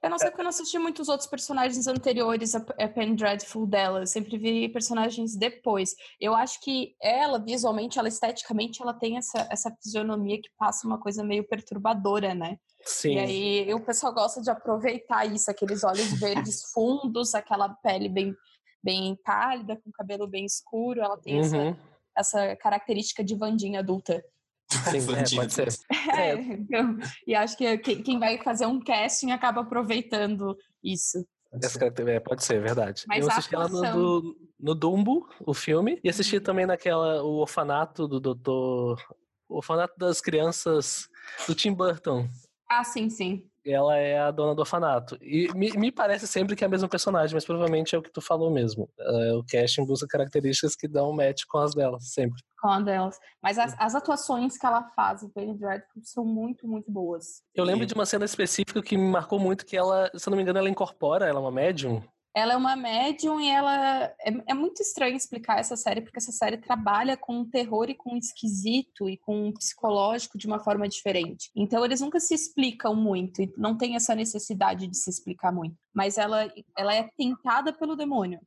[0.01, 3.99] Eu não sei porque eu não assisti muitos outros personagens anteriores a Penny Dreadful dela.
[3.99, 5.93] Eu sempre vi personagens depois.
[6.19, 10.97] Eu acho que ela, visualmente, ela esteticamente, ela tem essa, essa fisionomia que passa uma
[10.97, 12.57] coisa meio perturbadora, né?
[12.85, 13.15] Sim.
[13.15, 18.33] E aí o pessoal gosta de aproveitar isso, aqueles olhos verdes fundos, aquela pele bem,
[18.81, 21.01] bem pálida, com cabelo bem escuro.
[21.01, 21.41] Ela tem uhum.
[21.41, 21.77] essa,
[22.17, 24.23] essa característica de Vandinha adulta.
[24.69, 25.67] Sim, é, pode ser.
[26.15, 31.25] É, então, e acho que quem vai fazer um casting acaba aproveitando isso.
[31.51, 33.03] É, pode ser, verdade.
[33.07, 33.83] Mas eu assisti atuação...
[33.83, 36.43] ela no, no, no Dumbo, o filme, e assisti uhum.
[36.43, 39.01] também naquela, o orfanato do doutor...
[39.47, 41.09] O orfanato das crianças
[41.47, 42.29] do Tim Burton.
[42.69, 43.49] Ah, sim, sim.
[43.71, 45.17] Ela é a dona do orfanato.
[45.21, 48.11] E me, me parece sempre que é a mesma personagem, mas provavelmente é o que
[48.11, 48.89] tu falou mesmo.
[48.99, 52.41] É, o casting busca características que dão match com as delas, sempre.
[52.61, 53.19] Com as delas.
[53.41, 57.41] Mas as, as atuações que ela faz em Penny Dreadful são muito, muito boas.
[57.53, 60.37] Eu lembro de uma cena específica que me marcou muito, que ela, se eu não
[60.37, 62.01] me engano, ela incorpora, ela é uma médium,
[62.35, 66.31] ela é uma médium e ela é, é, muito estranho explicar essa série porque essa
[66.31, 71.49] série trabalha com terror e com esquisito e com psicológico de uma forma diferente.
[71.55, 75.75] Então eles nunca se explicam muito e não tem essa necessidade de se explicar muito.
[75.93, 78.39] Mas ela ela é tentada pelo demônio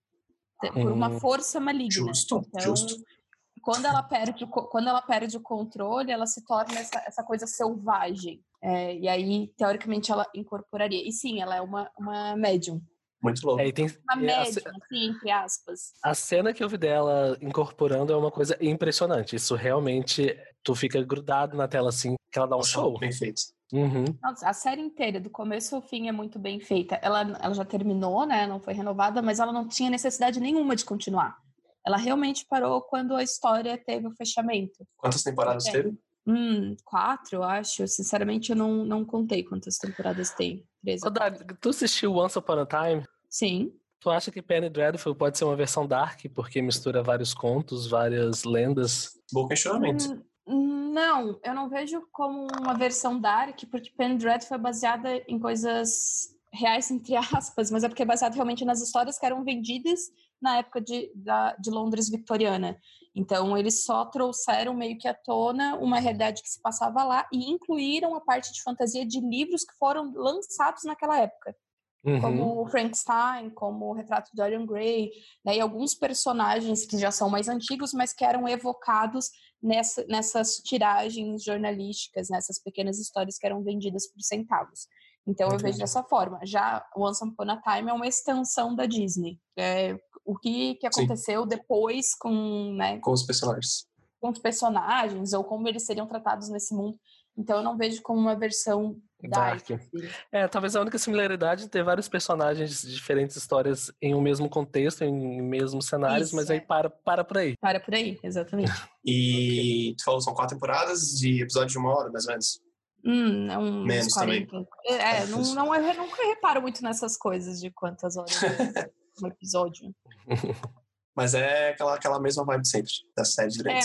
[0.71, 1.21] por uma hum.
[1.21, 2.07] força maligna.
[2.07, 2.95] Justo, então, justo.
[3.62, 8.42] Quando ela perde quando ela perde o controle, ela se torna essa, essa coisa selvagem.
[8.61, 11.07] É, e aí, teoricamente, ela incorporaria.
[11.07, 12.81] E sim, ela é uma, uma médium.
[13.23, 13.63] Muito louco.
[13.63, 15.93] É, tem, uma média, a, assim, entre aspas.
[16.03, 19.37] A cena que eu vi dela incorporando é uma coisa impressionante.
[19.37, 22.99] Isso realmente, tu fica grudado na tela assim, que ela dá um show.
[22.99, 23.43] Bem feito.
[23.73, 24.05] Uhum.
[24.23, 26.97] Nossa, a série inteira, do começo ao fim, é muito bem feita.
[26.97, 28.47] Ela, ela já terminou, né?
[28.47, 31.39] Não foi renovada, mas ela não tinha necessidade nenhuma de continuar.
[31.87, 34.87] Ela realmente parou quando a história teve o fechamento.
[34.97, 35.97] Quantas temporadas teve?
[36.27, 37.87] Hum, quatro, eu acho.
[37.89, 40.65] Sinceramente, eu não, não contei quantas temporadas tem.
[40.83, 41.01] Três.
[41.61, 43.05] tu assistiu Once Upon a Time?
[43.33, 43.73] Sim.
[43.99, 48.45] Tu acha que Penny Dreadful pode ser uma versão dark, porque mistura vários contos, várias
[48.45, 49.18] lendas?
[49.33, 50.23] Bom questionamento.
[50.47, 55.38] Hum, não, eu não vejo como uma versão dark, porque Penny Dreadful é baseada em
[55.38, 60.01] coisas reais, entre aspas, mas é porque é baseado realmente nas histórias que eram vendidas
[60.40, 62.79] na época de, da, de Londres vitoriana.
[63.14, 67.51] Então, eles só trouxeram meio que à tona uma realidade que se passava lá e
[67.51, 71.57] incluíram a parte de fantasia de livros que foram lançados naquela época
[72.05, 72.21] uhum.
[72.21, 75.11] como Frankenstein, como o retrato de Dorian Gray,
[75.45, 79.31] né, e alguns personagens que já são mais antigos, mas que eram evocados
[79.62, 84.87] nessa, nessas tiragens jornalísticas, nessas pequenas histórias que eram vendidas por centavos.
[85.27, 86.41] Então eu vejo dessa forma.
[86.45, 89.38] Já Once Upon a Time é uma extensão da Disney.
[89.57, 91.49] É o que, que aconteceu Sim.
[91.49, 93.87] depois com, né, com os personagens.
[94.21, 96.99] Com os personagens, ou como eles seriam tratados nesse mundo.
[97.37, 99.68] Então eu não vejo como uma versão dark.
[99.68, 99.81] dark.
[99.81, 100.09] Assim.
[100.31, 104.49] É, talvez a única similaridade é ter vários personagens de diferentes histórias em um mesmo
[104.49, 106.55] contexto, em mesmos cenários, Isso, mas é.
[106.55, 107.57] aí para, para por aí.
[107.59, 108.73] Para por aí, exatamente.
[109.05, 112.61] E tu falou são quatro temporadas de episódio de uma hora, mais ou menos.
[113.05, 114.47] Hum, é um menos também.
[114.85, 118.31] É, é, não, não, eu nunca reparo muito nessas coisas de quantas horas
[119.21, 119.92] um episódio.
[121.16, 123.81] Mas é aquela, aquela mesma vibe sempre, da série de É.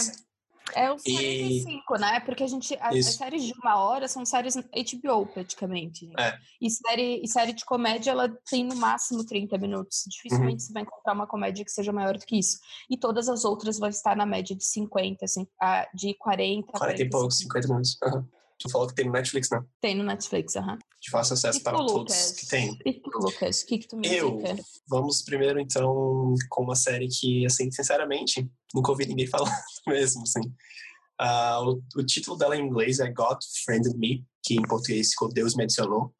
[0.75, 1.99] É os 45, e...
[1.99, 2.19] né?
[2.19, 2.77] Porque a gente.
[2.79, 6.09] As séries de uma hora são séries HBO, praticamente.
[6.19, 6.37] É.
[6.61, 10.03] E, série, e série de comédia, ela tem no máximo 30 minutos.
[10.07, 10.59] Dificilmente uhum.
[10.59, 12.59] você vai encontrar uma comédia que seja maior do que isso.
[12.89, 15.47] E todas as outras vão estar na média de 50, assim,
[15.93, 16.71] de 40.
[16.73, 17.97] 40 e poucos, 50 minutos.
[18.03, 18.36] Uhum.
[18.59, 19.61] Tu falou que tem no Netflix, né?
[19.79, 20.73] Tem no Netflix, aham.
[20.73, 20.79] Uhum.
[20.99, 22.31] De fácil acesso para todos Lucas?
[22.31, 22.77] que tem.
[22.85, 23.61] E tu, Lucas?
[23.61, 24.63] O que, que tu me Eu, indica?
[24.87, 29.51] vamos primeiro, então, com uma série que, assim, sinceramente, nunca ouvi ninguém falar
[29.85, 30.41] mesmo, assim.
[31.21, 35.31] Uh, o, o, título dela em inglês é God Friended Me, que em português ficou
[35.31, 36.13] Deus Me Adicionou.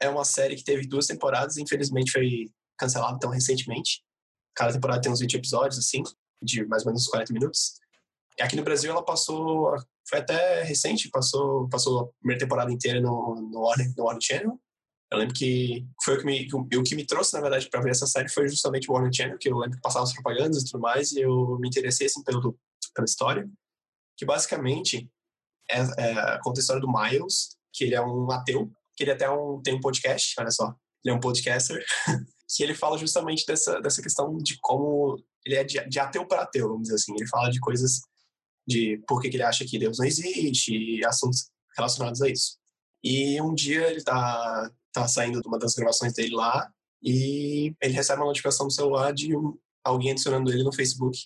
[0.00, 4.02] É uma série que teve duas temporadas e infelizmente foi cancelada tão recentemente.
[4.54, 6.02] Cada temporada tem uns 20 episódios, assim,
[6.42, 7.74] de mais ou menos 40 minutos.
[8.40, 9.74] Aqui no Brasil ela passou
[10.10, 14.60] foi até recente, passou, passou a primeira temporada inteira no, no, Warner, no Warner Channel.
[15.12, 17.90] Eu lembro que foi o que me, o que me trouxe, na verdade, para ver
[17.90, 20.64] essa série foi justamente o Warner Channel, que eu lembro que passava as propagandas e
[20.66, 22.58] tudo mais, e eu me interessei assim, pelo,
[22.94, 23.48] pela história.
[24.16, 25.08] Que basicamente
[25.70, 29.30] é, é, conta a história do Miles, que ele é um ateu, que ele até
[29.30, 31.84] um, tem um podcast, olha só, ele é um podcaster,
[32.56, 36.42] que ele fala justamente dessa, dessa questão de como ele é de, de ateu para
[36.42, 37.14] ateu, vamos dizer assim.
[37.14, 38.00] Ele fala de coisas
[38.66, 42.58] de por que, que ele acha que Deus não existe e assuntos relacionados a isso.
[43.02, 46.70] E um dia ele tá, tá saindo de uma das gravações dele lá
[47.02, 51.18] e ele recebe uma notificação no celular de um, alguém adicionando ele no Facebook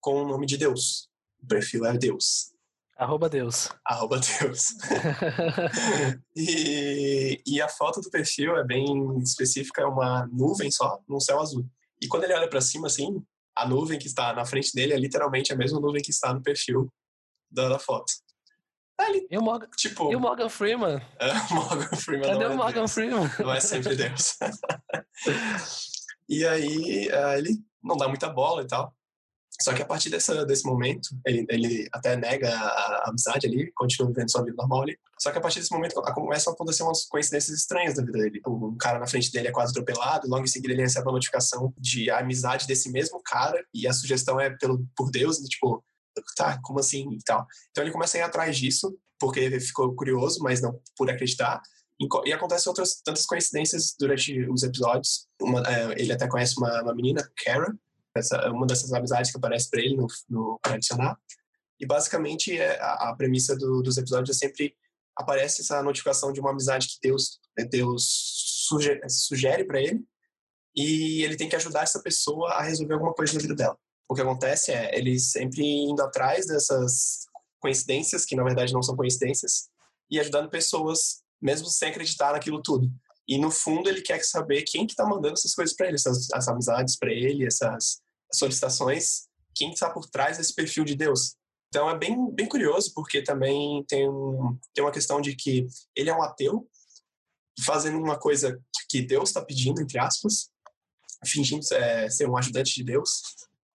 [0.00, 1.08] com o nome de Deus.
[1.42, 2.52] O perfil é Deus.
[2.96, 3.70] Arroba Deus.
[3.84, 4.68] Arroba Deus.
[6.36, 11.40] e, e a foto do perfil é bem específica, é uma nuvem só, num céu
[11.40, 11.66] azul.
[12.00, 13.20] E quando ele olha para cima, assim,
[13.56, 16.42] a nuvem que está na frente dele é literalmente a mesma nuvem que está no
[16.42, 16.92] perfil
[17.50, 18.12] da, foto.
[19.00, 21.00] Ele, e, o Morgan, tipo, e o Morgan Freeman?
[21.18, 22.92] É, Morgan Freeman Cadê o é Morgan Deus.
[22.92, 23.30] Freeman?
[23.38, 24.36] Não é sempre Deus.
[26.28, 28.94] e aí uh, ele não dá muita bola e tal.
[29.60, 33.70] Só que a partir dessa, desse momento, ele, ele até nega a, a, amizade ali,
[33.72, 34.98] continua vivendo sua vida normal ali.
[35.18, 38.40] Só que a partir desse momento começam a acontecer umas coincidências estranhas na vida dele.
[38.46, 41.72] Um cara na frente dele é quase atropelado, logo em seguida ele recebe uma notificação
[41.78, 45.84] de amizade desse mesmo cara, e a sugestão é pelo, por Deus, né, tipo,
[46.36, 47.46] tá, como assim e tal.
[47.70, 51.62] Então ele começa a ir atrás disso, porque ele ficou curioso, mas não por acreditar.
[52.24, 55.28] E acontecem outras tantas coincidências durante os episódios.
[55.40, 57.72] Uma, é, ele até conhece uma, uma menina, Kara,
[58.20, 61.18] essa, uma dessas amizades que aparece para ele no, no pra adicionar.
[61.78, 64.74] E basicamente é, a, a premissa do, dos episódios é sempre
[65.16, 67.38] aparece essa notificação de uma amizade que Deus
[67.70, 68.04] Deus
[68.68, 70.04] sugere, sugere para ele
[70.74, 73.78] e ele tem que ajudar essa pessoa a resolver alguma coisa na vida dela.
[74.08, 77.26] O que acontece é ele sempre indo atrás dessas
[77.60, 79.68] coincidências que na verdade não são coincidências
[80.10, 82.90] e ajudando pessoas mesmo sem acreditar naquilo tudo.
[83.26, 86.30] E no fundo ele quer saber quem que tá mandando essas coisas para ele, essas,
[86.30, 91.36] essas amizades para ele, essas solicitações, quem está por trás desse perfil de Deus.
[91.68, 96.10] Então é bem, bem curioso, porque também tem, um, tem uma questão de que ele
[96.10, 96.68] é um ateu,
[97.64, 100.50] fazendo uma coisa que Deus está pedindo, entre aspas,
[101.24, 103.22] fingindo é, ser um ajudante de Deus.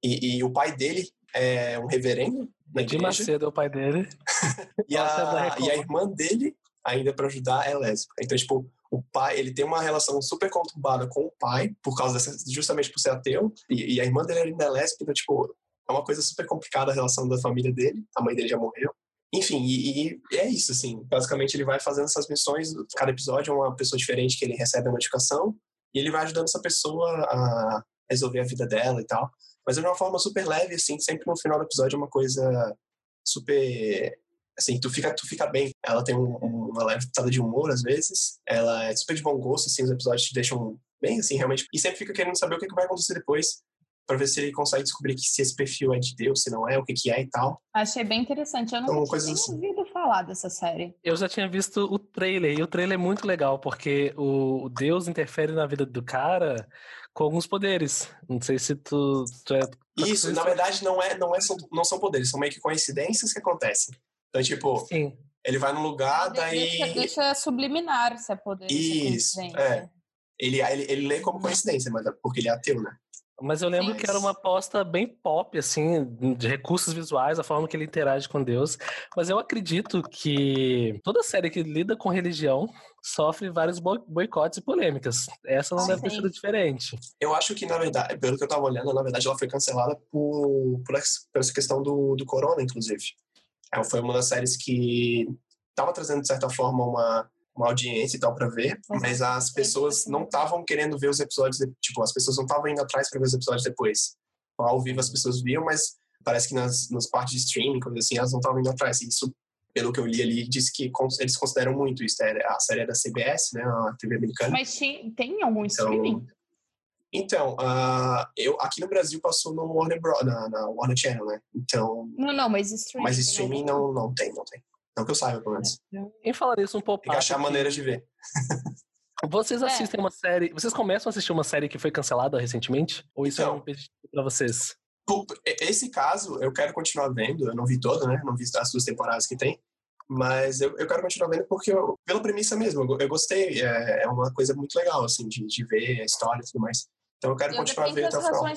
[0.03, 2.83] E, e, o pai dele é um reverendo na.
[2.83, 4.07] De Macedo é o pai dele.
[4.87, 8.15] e, a, e a irmã dele, ainda para ajudar, é lésbica.
[8.21, 12.15] Então, tipo, o pai, ele tem uma relação super conturbada com o pai, por causa
[12.15, 15.55] dessa, justamente por ser ateu, e, e a irmã dele ainda é lésbica, então, tipo,
[15.87, 18.91] é uma coisa super complicada a relação da família dele, a mãe dele já morreu.
[19.33, 21.03] Enfim, e, e, é isso, assim.
[21.05, 24.89] Basicamente, ele vai fazendo essas missões, cada episódio é uma pessoa diferente que ele recebe
[24.89, 25.55] a notificação,
[25.93, 29.29] e ele vai ajudando essa pessoa a resolver a vida dela e tal.
[29.65, 32.09] Mas é de uma forma super leve, assim, sempre no final do episódio é uma
[32.09, 32.75] coisa
[33.23, 34.17] super
[34.59, 35.71] assim, tu fica, tu fica bem.
[35.83, 38.39] Ela tem um, uma leve pitada de humor, às vezes.
[38.47, 41.65] Ela é super de bom gosto, assim, os episódios te deixam bem, assim, realmente.
[41.73, 43.63] E sempre fica querendo saber o que, que vai acontecer depois
[44.09, 46.67] para ver se ele consegue descobrir que se esse perfil é de Deus, se não
[46.67, 47.61] é, o que, que é e tal.
[47.71, 48.73] Achei bem interessante.
[48.73, 49.53] Eu não então, tinha assim.
[49.53, 50.95] ouvido falar dessa série.
[51.03, 55.07] Eu já tinha visto o trailer, e o trailer é muito legal, porque o Deus
[55.07, 56.67] interfere na vida do cara
[57.13, 58.09] com alguns poderes.
[58.27, 59.59] Não sei se tu, tu é.
[59.97, 61.39] Isso, na verdade, não, é, não, é,
[61.71, 63.93] não são poderes, são meio que coincidências que acontecem.
[64.29, 65.17] Então, tipo, Sim.
[65.45, 66.59] ele vai num lugar, daí.
[66.59, 68.71] Deixa, deixa subliminar se é poder.
[68.71, 69.89] Isso, é.
[70.39, 72.91] Ele, ele, ele lê como coincidência, mas é porque ele é ateu, né?
[73.41, 73.97] Mas eu lembro Sim.
[73.97, 76.05] que era uma aposta bem pop, assim,
[76.37, 78.77] de recursos visuais, a forma que ele interage com Deus.
[79.15, 82.67] Mas eu acredito que toda série que lida com religião
[83.01, 85.27] sofre vários boicotes e polêmicas.
[85.45, 86.03] Essa não ah, deve sim.
[86.03, 86.99] ter sido diferente.
[87.19, 89.95] Eu acho que, na verdade, pelo que eu tava olhando, na verdade ela foi cancelada
[90.11, 93.03] por, por essa questão do, do corona, inclusive.
[93.73, 95.27] Ela foi uma das séries que
[95.69, 100.05] estava trazendo, de certa forma, uma, uma audiência e tal para ver, mas, as pessoas
[100.07, 103.19] não estavam querendo ver os episódios, de, tipo, as pessoas não estavam indo atrás para
[103.19, 104.17] ver os episódios depois.
[104.57, 108.17] Ao vivo as pessoas viam, mas Parece que nas, nas partes de streaming, coisas assim,
[108.17, 109.01] elas não estavam indo atrás.
[109.01, 109.33] Isso,
[109.73, 112.21] pelo que eu li ali, diz que eles consideram muito isso.
[112.23, 113.63] É, a série é da CBS, né?
[113.63, 114.51] A TV americana.
[114.51, 116.27] Mas tem, tem algum então, streaming?
[117.11, 121.41] Então, uh, eu, aqui no Brasil passou no Warner Bros, na, na, Warner Channel, né?
[121.55, 122.07] Então.
[122.15, 123.03] Não, não, mas streaming.
[123.03, 124.63] Mas streaming não, não tem, não tem.
[124.95, 125.79] Não que eu saiba, pelo menos.
[126.23, 127.03] Em falar isso um pouco.
[127.03, 128.05] Tem que achar maneiras de ver.
[129.27, 129.65] Vocês é.
[129.65, 130.03] assistem é.
[130.03, 130.53] uma série.
[130.53, 133.03] Vocês começam a assistir uma série que foi cancelada recentemente?
[133.15, 134.75] Ou isso então, é um impeditivo pra vocês?
[135.45, 137.47] Esse caso, eu quero continuar vendo.
[137.47, 138.21] Eu não vi toda, né?
[138.23, 139.59] Não vi as duas temporadas que tem.
[140.07, 143.61] Mas eu, eu quero continuar vendo porque, eu, pela premissa mesmo, eu, eu gostei.
[143.61, 146.87] É, é, uma coisa muito legal, assim, de, de ver a história e tudo mais.
[147.19, 148.53] Então eu quero eu continuar vendo até o final.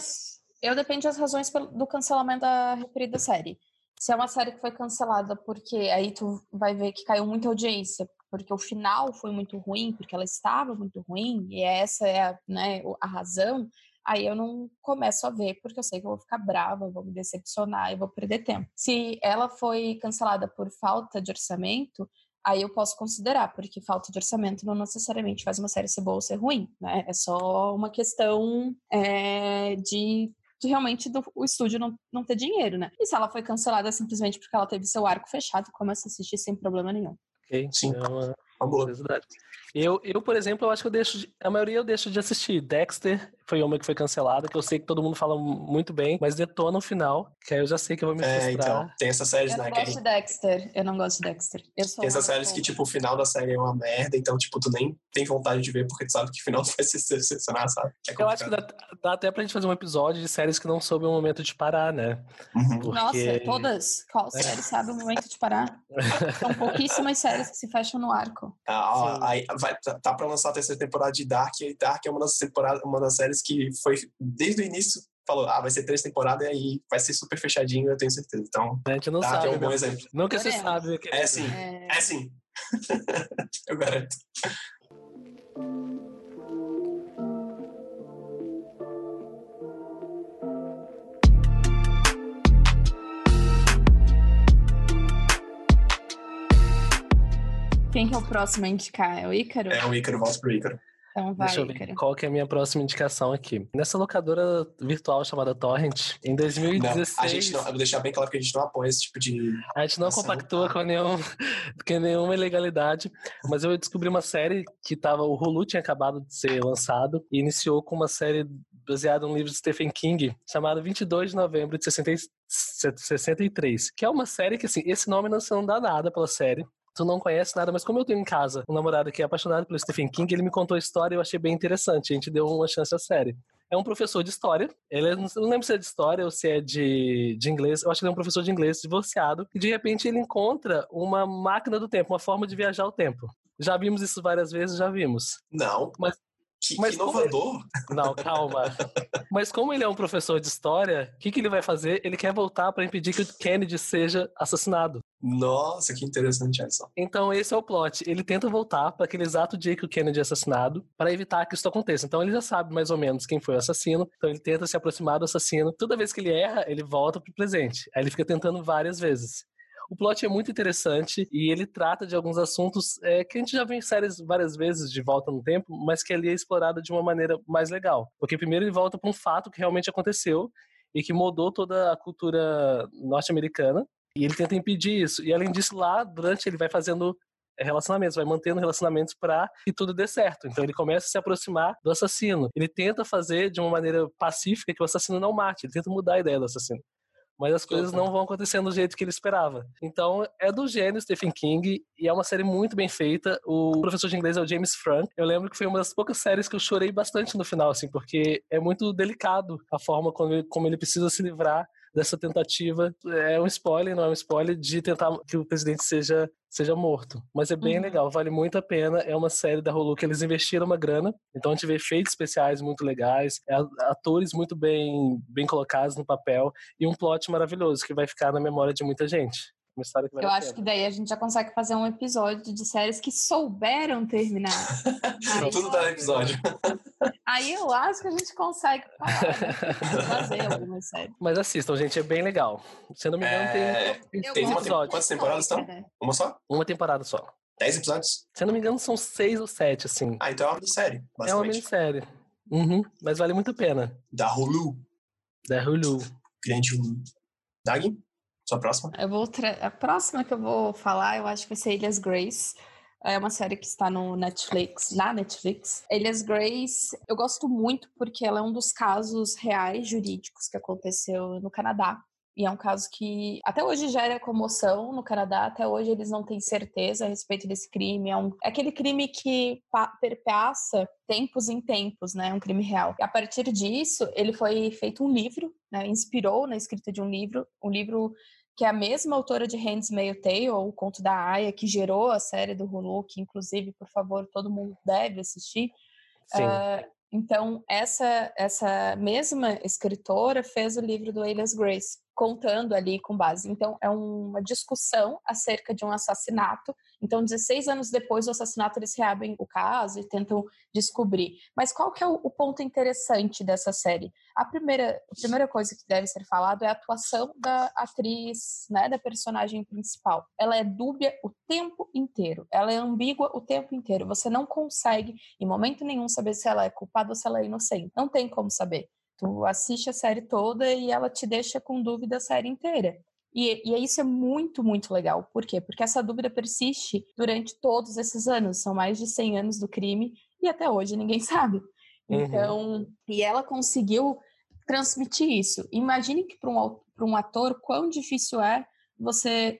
[0.62, 3.58] Eu dependo das razões do cancelamento da referida série.
[3.98, 7.48] Se é uma série que foi cancelada porque aí tu vai ver que caiu muita
[7.48, 12.22] audiência, porque o final foi muito ruim, porque ela estava muito ruim, e essa é
[12.22, 13.68] a, né, a razão,
[14.04, 16.92] aí eu não começo a ver, porque eu sei que eu vou ficar brava, eu
[16.92, 18.68] vou me decepcionar e vou perder tempo.
[18.74, 22.08] Se ela foi cancelada por falta de orçamento,
[22.44, 26.16] aí eu posso considerar, porque falta de orçamento não necessariamente faz uma série ser boa
[26.16, 27.04] ou ser ruim, né?
[27.06, 32.78] É só uma questão é, de, de, realmente do, o estúdio não, não ter dinheiro,
[32.78, 32.90] né?
[32.98, 36.38] E se ela foi cancelada simplesmente porque ela teve seu arco fechado, começa a assistir
[36.38, 37.16] sem problema nenhum.
[37.44, 37.94] Ok, sim.
[37.94, 38.92] É uma, uma boa.
[39.74, 41.18] Eu, eu, por exemplo, eu acho que eu deixo.
[41.18, 42.60] De, a maioria eu deixo de assistir.
[42.60, 46.16] Dexter foi uma que foi cancelada, que eu sei que todo mundo fala muito bem,
[46.20, 48.48] mas detona no final, que aí eu já sei que eu vou me frustrar.
[48.48, 49.64] É, então, tem essas séries, eu né?
[49.64, 50.70] Eu não gosto de Dexter.
[50.74, 51.62] Eu não gosto de Dexter.
[51.76, 54.60] Eu tem essas séries que, tipo, o final da série é uma merda, então, tipo,
[54.60, 57.68] tu nem tem vontade de ver porque tu sabe que o final vai se decepcionar,
[57.68, 57.92] sabe?
[58.08, 58.66] É eu acho que dá,
[59.02, 61.54] dá, até pra gente fazer um episódio de séries que não soube o momento de
[61.54, 62.22] parar, né?
[62.54, 62.78] Uhum.
[62.78, 62.98] Porque...
[62.98, 64.06] Nossa, todas.
[64.10, 64.42] Qual é.
[64.42, 65.78] série sabe o momento de parar?
[66.38, 68.56] São pouquíssimas séries que se fecham no arco.
[68.66, 72.10] Ah, aí vai, tá, tá pra lançar a terceira temporada de Dark, e Dark é
[72.10, 75.84] uma das, temporadas, uma das séries que foi desde o início falou, ah, vai ser
[75.84, 78.42] três temporadas e aí vai ser super fechadinho, eu tenho certeza.
[78.46, 80.04] Então, a gente não Dark sabe, é um bom exemplo.
[80.12, 80.98] Nunca se sabe.
[80.98, 82.30] Que é sim, é, é sim.
[83.68, 84.16] eu garanto.
[97.92, 99.18] Quem que é o próximo a indicar?
[99.18, 99.70] É o Ícaro?
[99.70, 100.80] É o Ícaro, volta pro Ícaro.
[101.10, 103.68] Então vai, Deixa eu ver qual que é a minha próxima indicação aqui.
[103.76, 107.16] Nessa locadora virtual chamada Torrent, em 2016...
[107.18, 109.20] Não, a gente não, vou deixar bem claro que a gente não apoia esse tipo
[109.20, 109.52] de...
[109.76, 110.72] A gente não ação, compactua tá?
[110.72, 111.18] com, nenhum,
[111.86, 113.12] com nenhuma ilegalidade,
[113.44, 115.22] mas eu descobri uma série que tava...
[115.22, 118.46] O Hulu tinha acabado de ser lançado e iniciou com uma série
[118.88, 124.24] baseada no livro de Stephen King, chamado 22 de novembro de 63, que é uma
[124.24, 126.64] série que, assim, esse nome não se não dá nada pela série,
[126.94, 129.66] tu não conhece nada, mas como eu tenho em casa um namorado que é apaixonado
[129.66, 132.12] pelo Stephen King, ele me contou a história e eu achei bem interessante.
[132.12, 133.36] A gente deu uma chance à série.
[133.70, 134.68] É um professor de história.
[134.90, 137.82] Ele é, não lembro se é de história ou se é de, de inglês.
[137.82, 139.46] Eu acho que ele é um professor de inglês divorciado.
[139.54, 143.26] E de repente ele encontra uma máquina do tempo, uma forma de viajar o tempo.
[143.58, 145.40] Já vimos isso várias vezes, já vimos.
[145.50, 145.90] Não.
[145.98, 146.16] Mas
[146.62, 147.54] que, Mas que inovador!
[147.56, 147.96] Ele...
[147.96, 148.64] Não, calma.
[149.30, 152.00] Mas como ele é um professor de história, o que, que ele vai fazer?
[152.04, 155.00] Ele quer voltar para impedir que o Kennedy seja assassinado.
[155.22, 156.88] Nossa, que interessante essa.
[156.96, 158.02] Então esse é o plot.
[158.06, 161.54] Ele tenta voltar para aquele exato dia que o Kennedy é assassinado para evitar que
[161.54, 162.06] isso aconteça.
[162.06, 164.08] Então ele já sabe mais ou menos quem foi o assassino.
[164.16, 165.72] Então ele tenta se aproximar do assassino.
[165.72, 167.88] Toda vez que ele erra, ele volta pro presente.
[167.94, 169.44] Aí ele fica tentando várias vezes.
[169.92, 173.52] O plot é muito interessante e ele trata de alguns assuntos é, que a gente
[173.52, 176.80] já viu em séries várias vezes de volta no tempo, mas que ali é explorado
[176.80, 178.10] de uma maneira mais legal.
[178.18, 180.50] Porque primeiro ele volta para um fato que realmente aconteceu
[180.94, 183.86] e que mudou toda a cultura norte-americana.
[184.16, 185.22] E ele tenta impedir isso.
[185.24, 187.16] E além disso, lá, durante ele vai fazendo
[187.58, 190.46] é, relacionamentos, vai mantendo relacionamentos para que tudo dê certo.
[190.46, 192.48] Então ele começa a se aproximar do assassino.
[192.54, 196.14] Ele tenta fazer de uma maneira pacífica que o assassino não mate, ele tenta mudar
[196.14, 196.80] a ideia do assassino
[197.42, 199.66] mas as coisas não vão acontecendo do jeito que ele esperava.
[199.82, 203.36] Então, é do gênio Stephen King e é uma série muito bem feita.
[203.44, 205.08] O professor de inglês é o James Frank.
[205.16, 207.90] Eu lembro que foi uma das poucas séries que eu chorei bastante no final, assim,
[207.90, 212.94] porque é muito delicado a forma como ele, como ele precisa se livrar dessa tentativa.
[213.06, 217.22] É um spoiler, não é um spoiler, de tentar que o presidente seja seja morto.
[217.34, 217.82] Mas é bem uhum.
[217.82, 218.98] legal, vale muito a pena.
[218.98, 222.12] É uma série da Hulu que eles investiram uma grana, então a gente vê efeitos
[222.12, 227.86] especiais muito legais, é atores muito bem, bem colocados no papel e um plot maravilhoso
[227.86, 229.38] que vai ficar na memória de muita gente.
[229.74, 232.64] Uma história que Eu acho que daí a gente já consegue fazer um episódio de
[232.66, 234.52] séries que souberam terminar.
[235.42, 236.38] Aí, Tudo dá episódio.
[237.32, 239.52] Aí eu acho que a gente consegue falar, né?
[240.04, 241.14] fazer algumas séries.
[241.18, 242.62] Mas assistam, gente, é bem legal.
[242.94, 243.94] Se eu não me engano, é...
[244.10, 244.90] tem, tem uma episódio.
[244.90, 245.66] Quantas temporadas estão?
[245.98, 246.38] Uma só?
[246.46, 247.26] Uma temporada só.
[247.58, 248.26] Dez episódios?
[248.34, 250.18] Se eu não me engano, são seis ou sete, assim.
[250.20, 251.30] Ah, então é uma minissérie, basicamente.
[251.30, 252.02] É uma minissérie.
[252.50, 253.98] Uhum, mas vale muito a pena.
[254.12, 254.76] Da Hulu.
[255.48, 255.98] Da Hulu.
[256.44, 257.02] Grande Hulu.
[257.64, 257.98] Dag,
[258.46, 258.92] sua próxima?
[258.98, 259.26] Eu vou
[259.60, 262.54] A próxima que eu vou falar, eu acho que vai ser Ilhas Grace.
[263.04, 265.84] É uma série que está no Netflix, na Netflix.
[265.90, 271.40] Elias Grace, eu gosto muito porque ela é um dos casos reais jurídicos que aconteceu
[271.40, 272.00] no Canadá.
[272.36, 276.22] E é um caso que até hoje gera comoção no Canadá, até hoje eles não
[276.22, 278.08] têm certeza a respeito desse crime.
[278.08, 279.60] É, um, é aquele crime que
[280.00, 282.28] perpassa tempos em tempos, né?
[282.28, 282.94] É um crime real.
[282.98, 285.86] E a partir disso, ele foi feito um livro, né?
[285.86, 288.14] Inspirou na escrita de um livro, um livro
[288.56, 292.20] que é a mesma autora de Handmaid's Tale, o conto da Aya, que gerou a
[292.20, 295.70] série do Hulu, que inclusive, por favor, todo mundo deve assistir.
[296.26, 296.44] Sim.
[296.44, 303.14] Uh, então, essa, essa mesma escritora fez o livro do Elias Grace, contando ali com
[303.14, 303.50] base.
[303.50, 306.74] Então, é uma discussão acerca de um assassinato.
[307.02, 311.36] Então, 16 anos depois do assassinato, eles reabrem o caso e tentam descobrir.
[311.56, 314.12] Mas qual que é o, o ponto interessante dessa série?
[314.36, 318.88] A primeira, a primeira coisa que deve ser falado é a atuação da atriz, né,
[318.88, 320.24] da personagem principal.
[320.38, 322.46] Ela é dúbia o tempo inteiro.
[322.50, 324.06] Ela é ambígua o tempo inteiro.
[324.06, 327.44] Você não consegue, em momento nenhum, saber se ela é culpada ou se ela é
[327.44, 327.92] inocente.
[327.96, 328.88] Não tem como saber.
[329.16, 332.98] Tu assiste a série toda e ela te deixa com dúvida a série inteira.
[333.34, 335.28] E, e isso é muito, muito legal.
[335.32, 335.60] Por quê?
[335.60, 338.60] Porque essa dúvida persiste durante todos esses anos.
[338.60, 341.58] São mais de 100 anos do crime e até hoje ninguém sabe.
[342.08, 342.20] Uhum.
[342.20, 344.18] Então, e ela conseguiu
[344.66, 345.66] transmitir isso.
[345.72, 348.66] Imagine que para um, um ator, quão difícil é
[348.98, 349.58] você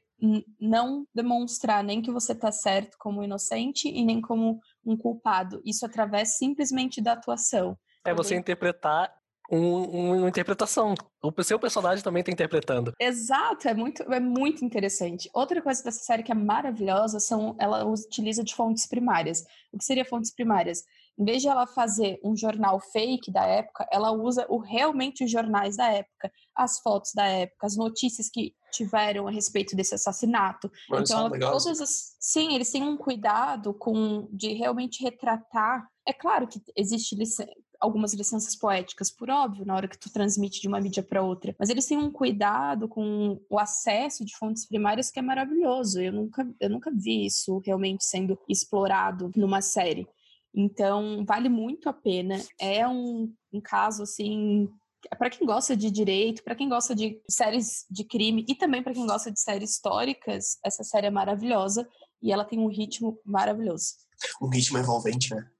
[0.61, 5.61] não demonstrar nem que você está certo como inocente e nem como um culpado.
[5.65, 7.77] Isso através simplesmente da atuação.
[8.05, 9.13] É você interpretar
[9.53, 10.95] um, uma interpretação.
[11.23, 12.93] O seu personagem também está interpretando.
[12.99, 15.29] Exato, é muito, é muito interessante.
[15.35, 19.45] Outra coisa dessa série que é maravilhosa são ela utiliza de fontes primárias.
[19.73, 20.83] O que seria fontes primárias?
[21.19, 25.31] Em vez de ela fazer um jornal fake da época, ela usa o realmente os
[25.31, 30.71] jornais da época, as fotos da época, as notícias que tiveram a respeito desse assassinato.
[30.89, 35.87] Mas então, ela, todas as, sim, eles têm um cuidado com de realmente retratar.
[36.09, 37.15] É claro que existe
[37.83, 41.55] algumas licenças poéticas, por óbvio, na hora que tu transmite de uma mídia para outra.
[41.59, 46.01] Mas eles têm um cuidado com o acesso de fontes primárias que é maravilhoso.
[46.01, 50.07] Eu nunca, eu nunca vi isso realmente sendo explorado numa série.
[50.55, 52.41] Então, vale muito a pena.
[52.59, 54.69] É um, um caso, assim,
[55.19, 58.95] para quem gosta de direito, para quem gosta de séries de crime e também para
[58.95, 61.89] quem gosta de séries históricas, essa série é maravilhosa
[62.23, 63.95] e ela tem um ritmo maravilhoso.
[64.41, 65.51] Um ritmo envolvente, né?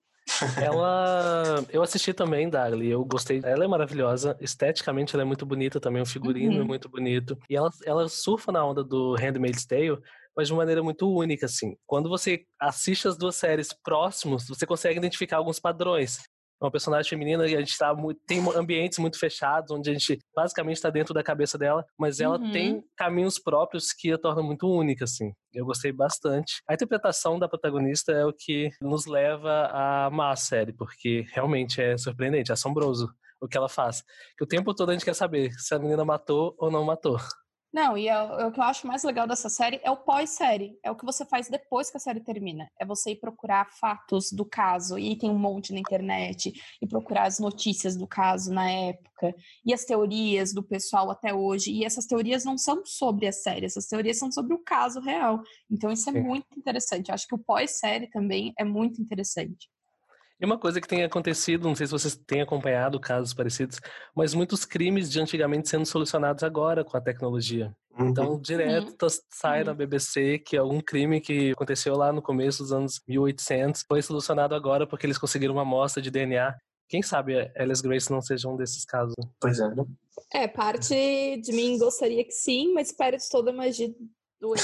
[0.61, 1.65] Ela.
[1.71, 2.91] Eu assisti também, Darly.
[2.91, 3.41] Eu gostei.
[3.45, 4.37] Ela é maravilhosa.
[4.41, 6.03] Esteticamente, ela é muito bonita também.
[6.03, 6.63] O figurino é uhum.
[6.63, 7.39] é muito bonito.
[7.49, 9.99] E ela, ela surfa na onda do Handmaid's Tale,
[10.37, 11.77] mas de uma maneira muito única, assim.
[11.87, 16.21] Quando você assiste as duas séries próximos, você consegue identificar alguns padrões
[16.63, 20.19] uma personagem feminina e a gente tá muito, tem ambientes muito fechados, onde a gente
[20.35, 22.51] basicamente está dentro da cabeça dela, mas ela uhum.
[22.53, 25.33] tem caminhos próprios que a tornam muito única, assim.
[25.53, 26.63] Eu gostei bastante.
[26.69, 31.81] A interpretação da protagonista é o que nos leva a amar a série, porque realmente
[31.81, 34.03] é surpreendente, é assombroso o que ela faz.
[34.39, 37.19] Que o tempo todo a gente quer saber se a menina matou ou não matou.
[37.73, 40.79] Não, e é, é, o que eu acho mais legal dessa série é o pós-série.
[40.83, 42.71] É o que você faz depois que a série termina.
[42.79, 46.53] É você ir procurar fatos do caso, e tem um monte na internet,
[46.83, 51.73] e procurar as notícias do caso na época, e as teorias do pessoal até hoje.
[51.73, 55.43] E essas teorias não são sobre a série, essas teorias são sobre o caso real.
[55.71, 56.21] Então isso é Sim.
[56.21, 57.09] muito interessante.
[57.09, 59.71] Eu acho que o pós-série também é muito interessante.
[60.43, 63.79] E uma coisa que tem acontecido, não sei se vocês têm acompanhado casos parecidos,
[64.13, 67.73] mas muitos crimes de antigamente sendo solucionados agora com a tecnologia.
[67.97, 68.09] Uhum.
[68.09, 69.09] Então, direto uhum.
[69.31, 69.67] sai uhum.
[69.67, 74.57] na BBC que algum crime que aconteceu lá no começo dos anos 1800 foi solucionado
[74.57, 76.57] agora porque eles conseguiram uma amostra de DNA.
[76.89, 79.15] Quem sabe a Alice Grace não seja um desses casos.
[79.41, 79.85] Pois é, né?
[80.33, 83.95] É, parte de mim gostaria que sim, mas perde toda a magia
[84.41, 84.55] do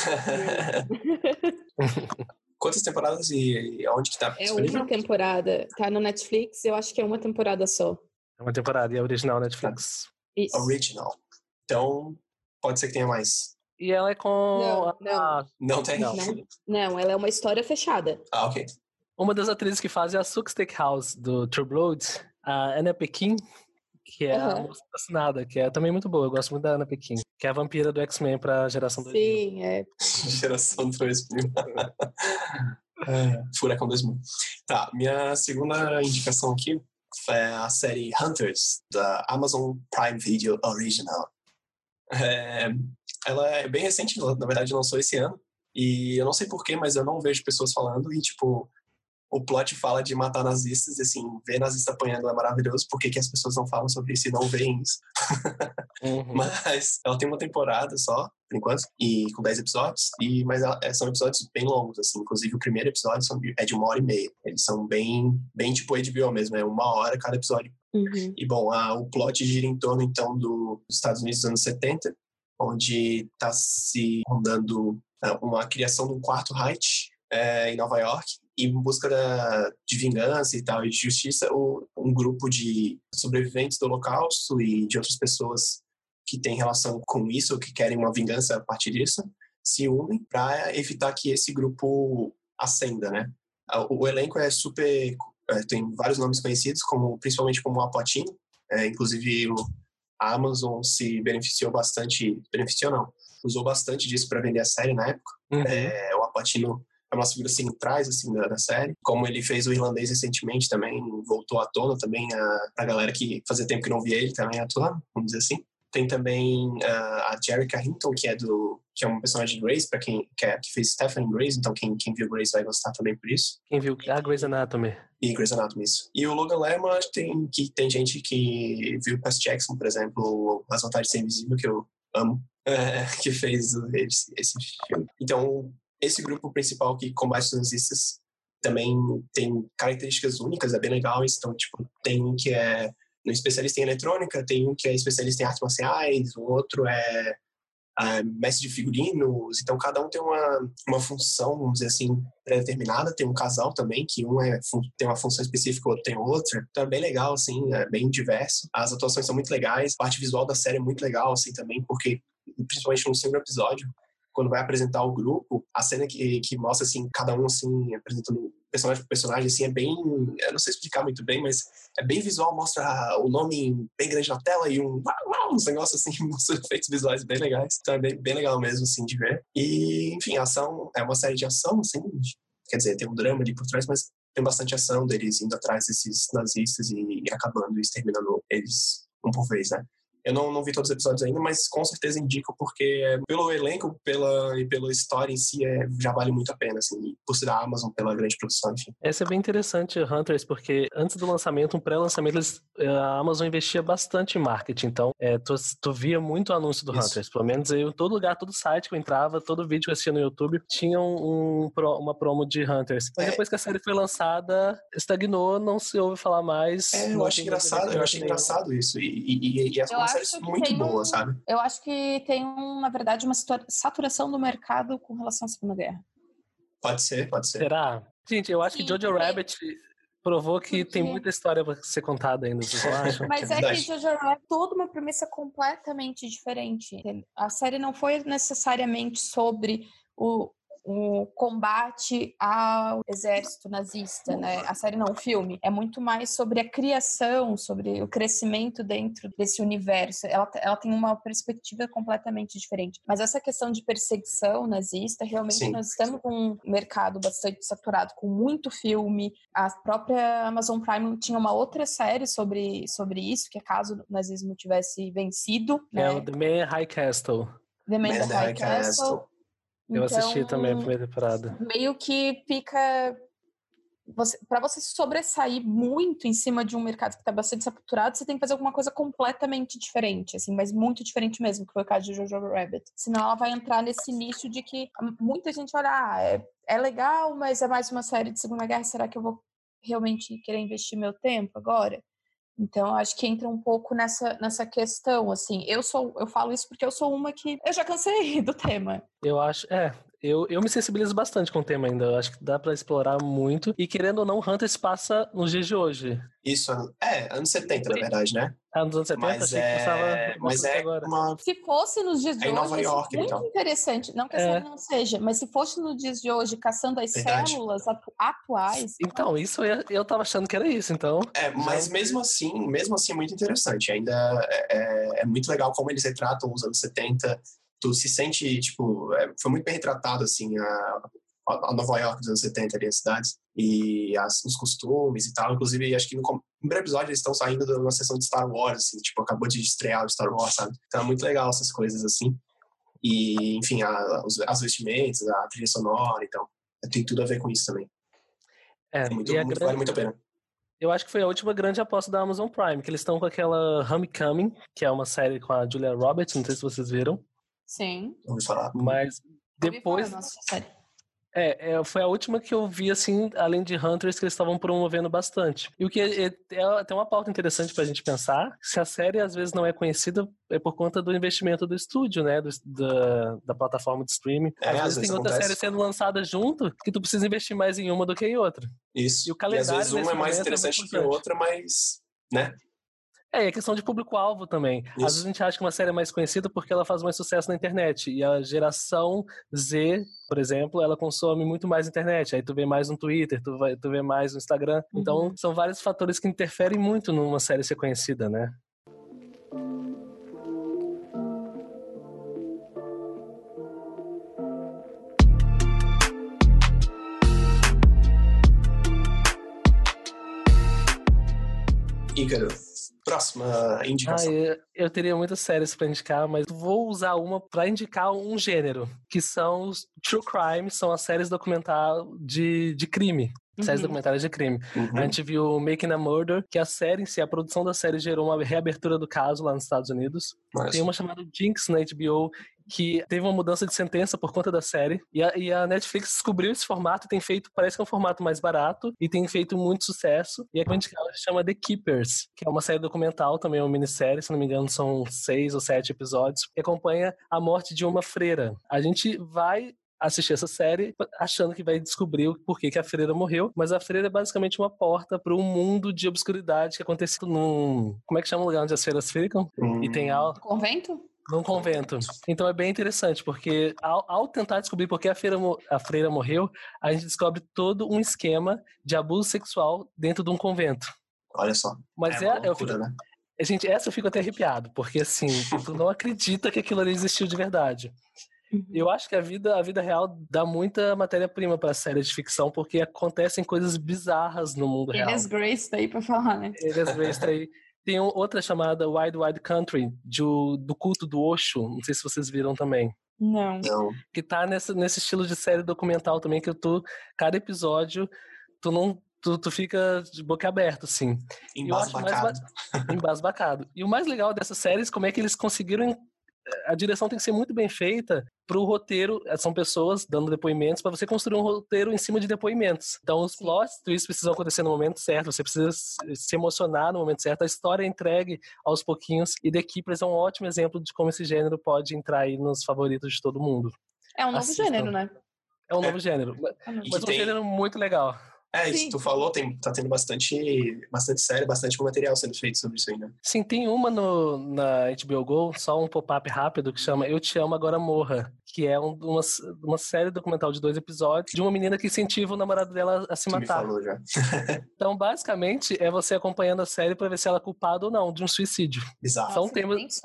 [2.58, 5.68] Quantas temporadas e onde que tá É uma temporada.
[5.76, 7.96] Tá no Netflix, eu acho que é uma temporada só.
[8.38, 10.08] É uma temporada e é original Netflix.
[10.36, 10.56] Isso.
[10.58, 11.14] Original.
[11.64, 12.16] Então,
[12.60, 13.56] pode ser que tenha mais.
[13.78, 14.28] E ela é com.
[14.28, 15.46] Não, não.
[15.60, 16.00] não tem?
[16.00, 16.14] Não.
[16.66, 18.20] não, ela é uma história fechada.
[18.32, 18.66] Ah, ok.
[19.16, 22.04] Uma das atrizes que faz é a Suk Steakhouse, do True Blood,
[22.42, 23.36] a Anna Pekin,
[24.04, 24.50] que é uhum.
[24.50, 26.26] a moça assinada, que é também muito boa.
[26.26, 29.22] Eu gosto muito da Ana Pequim, que é a vampira do X-Men pra geração 2000.
[29.22, 29.86] Sim, é.
[30.28, 31.52] geração 2000.
[33.06, 34.18] é, Furacão 2000.
[34.66, 36.80] Tá, minha segunda indicação aqui
[37.30, 41.30] é a série Hunters, da Amazon Prime Video Original.
[42.12, 42.70] É,
[43.26, 45.40] ela é bem recente, na verdade lançou esse ano.
[45.74, 48.12] E eu não sei porquê, mas eu não vejo pessoas falando.
[48.12, 48.70] E, tipo,
[49.30, 53.10] o plot fala de matar nazistas, e assim, ver nazista apanhando é maravilhoso, por que,
[53.10, 54.98] que as pessoas não falam sobre isso e não veem isso?
[56.02, 56.24] Uhum.
[56.34, 60.80] Mas ela tem uma temporada só, por enquanto, e com 10 episódios, e, mas ela,
[60.82, 62.18] é, são episódios bem longos, assim.
[62.20, 64.30] Inclusive, o primeiro episódio são, é de uma hora e meia.
[64.42, 67.70] Eles são bem, bem tipo HBO mesmo, é uma hora cada episódio.
[67.92, 68.32] Uhum.
[68.36, 71.62] E, bom, a, o plot gira em torno, então, do, dos Estados Unidos dos anos
[71.62, 72.16] 70,
[72.58, 74.98] onde está se rondando
[75.42, 78.26] uma criação de um quarto Reich é, em Nova York,
[78.58, 83.78] em busca da, de vingança e tal, e de justiça, o, um grupo de sobreviventes
[83.78, 85.82] do Holocausto e de outras pessoas
[86.26, 89.22] que têm relação com isso, ou que querem uma vingança a partir disso,
[89.64, 93.30] se unem para evitar que esse grupo ascenda, né?
[93.88, 95.16] O, o elenco é super...
[95.50, 98.36] É, tem vários nomes conhecidos, como principalmente como o Apatino,
[98.70, 99.54] é, inclusive o,
[100.20, 103.12] a Amazon se beneficiou bastante, beneficiou não,
[103.44, 105.32] usou bastante disso para vender a série na época.
[105.50, 105.62] Uhum.
[105.62, 108.94] É, o Apatino é uma das figuras centrais assim da, da, série.
[109.02, 113.42] Como ele fez o irlandês recentemente também, voltou à tona também a, a galera que
[113.46, 115.64] fazia tempo que não via ele também atuando, vamos dizer assim.
[115.90, 119.88] Tem também uh, a Jerrica Hinton, que é do que é um personagem de Grace,
[119.88, 122.90] para quem que, é, que fez Stephanie Grace, então quem, quem viu Grace vai gostar
[122.90, 123.60] também por isso.
[123.66, 124.92] Quem viu a Grey's Anatomy.
[125.22, 126.10] E Grey's Anatomy, isso.
[126.12, 130.82] E o Logan Lerman, tem, que tem gente que viu Percy Jackson, por exemplo, As
[130.82, 134.52] Vantagens de Ser Invisível, que eu amo, é, que fez esse, esse
[134.88, 135.06] filme.
[135.20, 138.20] Então, esse grupo principal que combate os nazistas
[138.60, 138.96] também
[139.32, 141.22] tem características únicas, é bem legal.
[141.24, 142.90] Então, tipo, tem um que é
[143.26, 147.36] um especialista em eletrônica, tem um que é especialista em artes marciais, o outro é,
[148.00, 149.60] é mestre de figurinos.
[149.62, 152.08] Então, cada um tem uma, uma função, vamos dizer assim,
[152.44, 153.14] pré-determinada.
[153.14, 154.58] Tem um casal também, que um é,
[154.96, 156.66] tem uma função específica, o outro tem outra.
[156.70, 158.68] Então, é bem legal, assim, é bem diverso.
[158.72, 159.94] As atuações são muito legais.
[159.94, 162.20] A parte visual da série é muito legal, assim, também, porque,
[162.66, 163.88] principalmente no segundo episódio,
[164.38, 168.54] quando vai apresentar o grupo, a cena que, que mostra, assim, cada um, assim, apresentando
[168.70, 169.92] personagem por personagem, assim, é bem...
[170.38, 171.64] Eu não sei explicar muito bem, mas
[171.98, 175.02] é bem visual, mostra o nome bem grande na tela e um...
[175.52, 177.78] uns negócios, assim, uns efeitos visuais bem legais.
[177.80, 179.44] Então é bem, bem legal mesmo, assim, de ver.
[179.56, 182.00] E, enfim, a ação é uma série de ação, assim,
[182.68, 185.86] quer dizer, tem um drama ali por trás, mas tem bastante ação deles indo atrás
[185.88, 189.84] desses nazistas e, acabando e exterminando eles um por vez, né?
[190.28, 193.98] Eu não, não vi todos os episódios ainda, mas com certeza indico, porque pelo elenco
[194.04, 197.46] pela, e pela história em si é, já vale muito a pena, assim, por ser
[197.46, 198.92] da Amazon, pela grande produção, enfim.
[199.02, 202.38] Essa é bem interessante, Hunters, porque antes do lançamento, um pré-lançamento,
[202.78, 207.08] a Amazon investia bastante em marketing, então é, tu, tu via muito anúncio do Isso.
[207.08, 209.92] Hunters, pelo menos eu, todo lugar, todo site que eu entrava, todo vídeo que eu
[209.92, 213.10] assistia no YouTube, tinha um, uma promo de Hunters.
[213.16, 213.30] Mas é.
[213.30, 216.92] depois que a série foi lançada, estagnou, não se ouve falar mais.
[216.92, 219.90] É, eu acho engraçado, eu acho engraçado isso, e, e, e, e as
[220.24, 221.40] séries muito boa, um, sabe?
[221.46, 223.34] Eu acho que tem, um, na verdade, uma
[223.68, 226.04] saturação do mercado com relação à Segunda Guerra.
[226.80, 227.58] Pode ser, pode ser.
[227.58, 228.02] Será?
[228.28, 229.24] Gente, eu acho Sim, que Jojo porque...
[229.24, 229.58] Rabbit
[230.22, 230.84] provou que porque...
[230.84, 233.26] tem muita história para ser contada ainda, vocês acham?
[233.28, 237.02] Mas é, é que Jojo Rabbit é toda uma premissa completamente diferente.
[237.36, 240.50] A série não foi necessariamente sobre o,
[240.90, 244.62] o combate ao exército nazista, né?
[244.66, 245.58] A série não, o filme.
[245.62, 250.26] É muito mais sobre a criação, sobre o crescimento dentro desse universo.
[250.26, 253.02] Ela, ela tem uma perspectiva completamente diferente.
[253.06, 255.72] Mas essa questão de perseguição nazista, realmente Sim.
[255.72, 259.30] nós estamos com um mercado bastante saturado, com muito filme.
[259.54, 264.12] A própria Amazon Prime tinha uma outra série sobre, sobre isso, que é caso o
[264.12, 265.86] nazismo tivesse vencido.
[265.92, 266.10] É né?
[266.12, 267.46] o The Man High Castle.
[267.86, 269.18] The Man, Man High, High Castle.
[269.18, 269.37] Castle
[269.88, 271.56] eu então, assisti também a primeira temporada.
[271.60, 273.16] Meio que fica.
[274.14, 278.24] Você, para você sobressair muito em cima de um mercado que está bastante saturado, você
[278.24, 281.86] tem que fazer alguma coisa completamente diferente, assim, mas muito diferente mesmo, que foi o
[281.86, 282.84] caso de Jojo Rabbit.
[282.96, 284.88] Senão ela vai entrar nesse nicho de que
[285.20, 288.84] muita gente olha, ah, é, é legal, mas é mais uma série de Segunda Guerra,
[288.84, 289.42] será que eu vou
[289.82, 292.02] realmente querer investir meu tempo agora?
[292.58, 295.64] Então, acho que entra um pouco nessa, nessa questão, assim.
[295.66, 299.02] Eu sou, eu falo isso porque eu sou uma que eu já cansei do tema.
[299.22, 302.06] Eu acho, é, eu, eu me sensibilizo bastante com o tema ainda.
[302.06, 303.72] Eu acho que dá para explorar muito.
[303.78, 306.20] E querendo ou não, Hunters passa nos dias de hoje.
[306.44, 308.54] Isso, é, anos 70, na verdade, né?
[308.74, 309.70] Ah, nos anos 70, mas achei é...
[309.70, 311.06] que passava mas é agora.
[311.06, 311.36] Uma...
[311.38, 313.46] Se fosse nos dias de é hoje, Nova York, muito então.
[313.46, 314.14] interessante.
[314.16, 317.12] Não que a série não seja, mas se fosse nos dias de hoje, caçando as
[317.12, 317.50] verdade.
[317.52, 318.94] células atu atuais.
[319.00, 321.20] Então, isso eu, eu tava achando que era isso, então.
[321.34, 321.92] É, mas já...
[321.92, 323.92] mesmo assim, mesmo assim, é muito interessante.
[323.92, 324.12] Ainda
[324.50, 327.40] é, é, é muito legal como eles retratam os anos 70
[327.80, 331.02] tu se sente, tipo, é, foi muito bem retratado, assim, a,
[331.48, 335.54] a Nova York dos anos 70 ali, as cidades, e as, os costumes e tal.
[335.54, 336.22] Inclusive, acho que no,
[336.60, 339.60] primeiro episódio eles estão saindo de uma sessão de Star Wars, assim, tipo, acabou de
[339.60, 340.76] estrear o Star Wars, sabe?
[340.86, 342.36] Então é muito legal essas coisas, assim.
[343.02, 346.46] E, enfim, a, os, as vestimentas, a trilha sonora, então,
[346.90, 347.88] tem tudo a ver com isso também.
[348.92, 349.60] É, é muito, muito, grande...
[349.60, 350.14] vale muito a pena.
[350.80, 353.26] Eu acho que foi a última grande aposta da Amazon Prime, que eles estão com
[353.26, 357.22] aquela Homecoming, que é uma série com a Julia Roberts, não sei se vocês viram.
[357.68, 358.16] Sim.
[358.26, 358.72] Ouvi falar.
[358.74, 359.20] Mas
[359.58, 360.10] depois.
[360.10, 360.40] Nossa.
[361.34, 364.58] É, é, foi a última que eu vi, assim, além de Hunters, que eles estavam
[364.58, 365.70] promovendo bastante.
[365.78, 368.84] E o que é, é, é tem uma pauta interessante pra gente pensar, se a
[368.84, 372.48] série às vezes não é conhecida, é por conta do investimento do estúdio, né, do,
[372.64, 374.52] da, da plataforma de streaming.
[374.60, 375.48] É, às às vezes vezes tem outra acontece.
[375.48, 378.66] série sendo lançada junto, que tu precisa investir mais em uma do que em outra.
[378.94, 379.28] Isso.
[379.28, 382.00] E o calendário às vezes uma é mais é interessante que a outra, mas.
[382.32, 382.52] Né?
[383.32, 384.82] É, e a questão de público-alvo também.
[384.88, 385.04] Às Isso.
[385.04, 387.48] vezes a gente acha que uma série é mais conhecida porque ela faz mais sucesso
[387.50, 388.10] na internet.
[388.10, 389.22] E a geração
[389.54, 392.34] Z, por exemplo, ela consome muito mais internet.
[392.34, 394.82] Aí tu vê mais no Twitter, tu, vai, tu vê mais no Instagram.
[394.94, 395.36] Então, Uhum.
[395.36, 398.50] são vários fatores que interferem muito numa série ser conhecida, né?
[412.16, 412.48] Ícaro,
[413.04, 413.44] próxima
[413.80, 414.32] Ah, indicação.
[414.32, 418.88] eu, eu teria muitas séries pra indicar, mas vou usar uma pra indicar um gênero,
[419.08, 423.32] que são os true crime, são as séries documental de, de crime.
[423.60, 423.88] Séries Uhum.
[423.88, 424.56] documentárias de crime.
[424.76, 424.90] Uhum.
[424.98, 427.98] A gente viu Making a Murder, que a série em si, a produção da série
[427.98, 430.36] gerou uma reabertura do caso lá nos Estados Unidos.
[430.54, 432.30] Mas- Tem uma chamada Jinx na HBO,
[432.70, 435.00] que teve uma mudança de sentença por conta da série.
[435.12, 437.86] E a, e a Netflix descobriu esse formato e tem feito, parece que é um
[437.86, 440.46] formato mais barato, e tem feito muito sucesso.
[440.54, 443.62] E a indicar ela se chama The Keepers, que é uma série documental, também é
[443.62, 447.74] uma minissérie, se não me engano são seis ou sete episódios, que acompanha a morte
[447.74, 448.54] de uma freira.
[448.70, 453.12] A gente vai assistir essa série achando que vai descobrir o porquê que a freira
[453.12, 457.26] morreu, mas a freira é basicamente uma porta para um mundo de obscuridade que aconteceu
[457.26, 457.98] num...
[458.06, 459.50] Como é que chama o lugar onde as freiras ficam?
[459.58, 461.00] Hum, E tem a, Convento?
[461.30, 461.98] num convento.
[462.26, 465.16] Então é bem interessante, porque ao, ao tentar descobrir por que a
[465.70, 466.50] a freira morreu,
[466.80, 470.86] a gente descobre todo um esquema de abuso sexual dentro de um convento.
[471.34, 471.76] Olha só.
[471.96, 472.94] Mas é é, uma eu fico, loucura, né?
[473.40, 475.28] gente, essa eu fico até arrepiado, porque assim,
[475.64, 477.92] tu não acredita que aquilo ali existiu de verdade.
[478.52, 478.64] Uhum.
[478.72, 482.50] Eu acho que a vida, a vida real dá muita matéria-prima para séries de ficção,
[482.50, 485.10] porque acontecem coisas bizarras no mundo real.
[485.10, 486.52] Eles Grace daí pra falar, né?
[486.60, 487.48] Eles Grace tá aí.
[487.84, 492.02] Tem um- outra chamada Wide Wide Country, de do culto do Osho, não sei se
[492.02, 492.90] vocês viram também.
[493.20, 493.60] Não.
[493.64, 493.90] Não.
[494.12, 496.82] que tá nesse, nesse estilo de série documental também, que tu,
[497.16, 498.08] cada episódio,
[498.60, 499.02] tu não.
[499.28, 501.18] Tu, tu fica de boca aberta, assim,
[501.68, 502.38] mais Embasbacado.
[502.90, 503.68] embasbacado.
[503.76, 505.94] E o mais legal dessas séries, como é que eles conseguiram.
[506.66, 509.20] A direção tem que ser muito bem feita pro roteiro.
[509.36, 512.98] São pessoas dando depoimentos para você construir um roteiro em cima de depoimentos.
[513.02, 515.30] Então, os plot twists precisam acontecer no momento certo.
[515.30, 515.68] Você precisa
[516.14, 517.42] se emocionar no momento certo.
[517.42, 519.34] A história é entregue aos pouquinhos.
[519.44, 522.64] E The Keepers é um ótimo exemplo de como esse gênero pode entrar aí nos
[522.64, 523.70] favoritos de todo mundo.
[524.16, 524.64] É um novo Assistam.
[524.64, 525.10] gênero, né?
[525.70, 525.86] É um É.
[525.86, 526.30] novo gênero.
[526.66, 528.18] É um novo Mas um tem- gênero muito legal.
[528.54, 532.78] É, isso tu falou, tem, tá tendo bastante, bastante série, bastante material sendo feito sobre
[532.78, 533.10] isso aí, né?
[533.22, 537.38] Sim, tem uma no, na HBO Go, só um pop-up rápido, que chama Eu Te
[537.38, 539.20] Amo Agora Morra, que é um- uma,
[539.62, 543.14] uma série documental de dois episódios de uma menina que incentiva o namorado dela a
[543.14, 543.62] se Tu me matar.
[543.62, 543.98] falou já.
[544.74, 548.12] Então, basicamente, é você acompanhando a série pra ver se ela é culpada ou não
[548.12, 548.82] de um suicídio.
[549.02, 549.32] Bizarro.
[549.34, 550.00] São Nossa, temas-.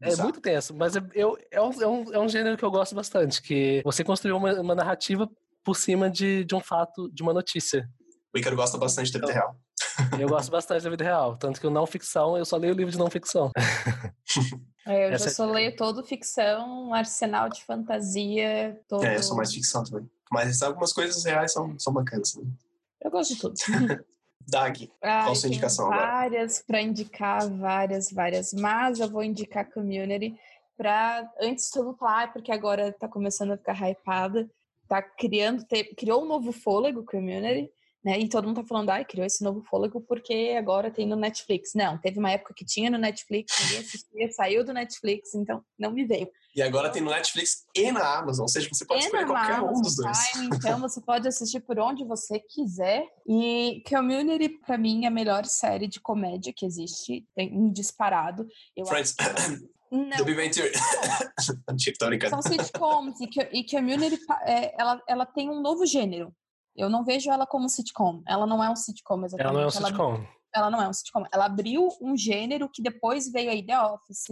[0.00, 0.24] É Bizarro.
[0.24, 2.92] muito tenso, mas é, eu, é, um, é, um, é um gênero que eu gosto
[2.94, 5.28] bastante, que você construiu uma, uma narrativa
[5.64, 7.88] por cima de, de um fato, de uma notícia.
[8.34, 9.56] O Ícaro gosta bastante da vida real.
[10.18, 12.74] E eu gosto bastante da vida real, tanto que o não ficção, eu só leio
[12.74, 13.50] livro de não ficção.
[14.84, 19.04] É, eu Essa já é- só leio todo ficção, arsenal de fantasia, todo...
[19.04, 20.10] É, eu sou mais ficção também.
[20.28, 22.34] Mas algumas coisas reais são, são bacanas.
[22.34, 22.42] Né?
[23.00, 23.54] Eu gosto de tudo.
[24.48, 26.04] Dag, Ah, Qual sua indicação agora?
[26.10, 28.52] várias para indicar, várias, várias.
[28.52, 30.34] Mas eu vou indicar Community
[30.76, 34.50] para antes de todo falar, porque agora tá começando a ficar hypada,
[34.92, 37.70] tá criando, te- criou um novo fôlego Community,
[38.04, 38.18] né?
[38.18, 41.70] E todo mundo tá falando, ai, criou esse novo fôlego porque agora tem no Netflix.
[41.74, 45.92] Não, teve uma época que tinha no Netflix, ninguém assistia, saiu do Netflix, então não
[45.92, 46.28] me veio.
[46.54, 49.52] E agora tem no Netflix e na Amazon, ou seja, você pode É escolher qualquer
[49.52, 50.18] um Amazon dos dois.
[50.32, 53.06] Prime, então você pode assistir por onde você quiser.
[53.26, 58.46] E Community, pra mim, é a melhor série de comédia que existe, tem um disparado.
[58.76, 59.56] Eu Friends, acho-
[59.92, 60.72] Não, The Big Bang Theory.
[61.68, 62.30] Mentira, tô brincando.
[62.30, 66.32] são sitcoms e, e Community, é, ela, ela tem um novo gênero.
[66.74, 68.22] Eu não vejo ela como sitcom.
[68.26, 69.42] Ela não é um sitcom exatamente.
[69.44, 70.26] Ela não é um Ela- sitcom.
[70.54, 71.24] ela não é um sitcom.
[71.32, 74.24] Ela abriu um gênero que depois veio aí The Office,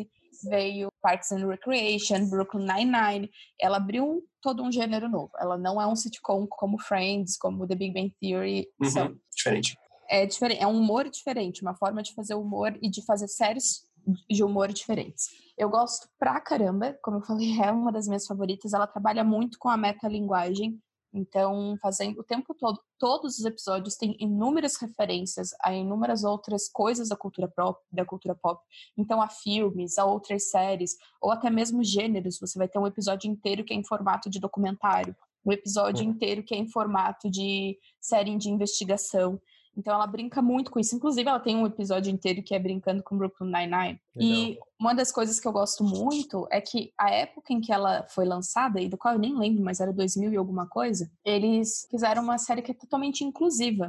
[0.48, 3.30] veio Parks and Recreation, Brooklyn Nine-Nine.
[3.60, 5.30] Ela abriu todo um gênero novo.
[5.38, 8.66] Ela não é um sitcom como Friends, como The Big Bang Theory.
[8.80, 9.76] Uhum, diferente.
[10.08, 13.86] é diferente, é um humor diferente, uma forma de fazer humor e de fazer séries
[14.28, 15.28] de humor diferentes.
[15.56, 18.72] Eu gosto pra caramba, como eu falei, é uma das minhas favoritas.
[18.72, 20.80] Ela trabalha muito com a metalinguagem.
[21.12, 27.08] Então, fazendo o tempo todo, todos os episódios têm inúmeras referências a inúmeras outras coisas
[27.08, 28.62] da cultura pop, da cultura pop.
[28.96, 32.38] Então, a filmes, a outras séries, ou até mesmo gêneros.
[32.40, 36.12] Você vai ter um episódio inteiro que é em formato de documentário, um episódio uhum.
[36.12, 39.40] inteiro que é em formato de série de investigação.
[39.80, 40.94] Então ela brinca muito com isso.
[40.94, 44.00] Inclusive, ela tem um episódio inteiro que é brincando com Brooklyn Nine-Nine.
[44.14, 48.06] E uma das coisas que eu gosto muito é que a época em que ela
[48.10, 51.86] foi lançada, e do qual eu nem lembro, mas era 2000 e alguma coisa, eles
[51.90, 53.86] fizeram uma série que é totalmente inclusiva.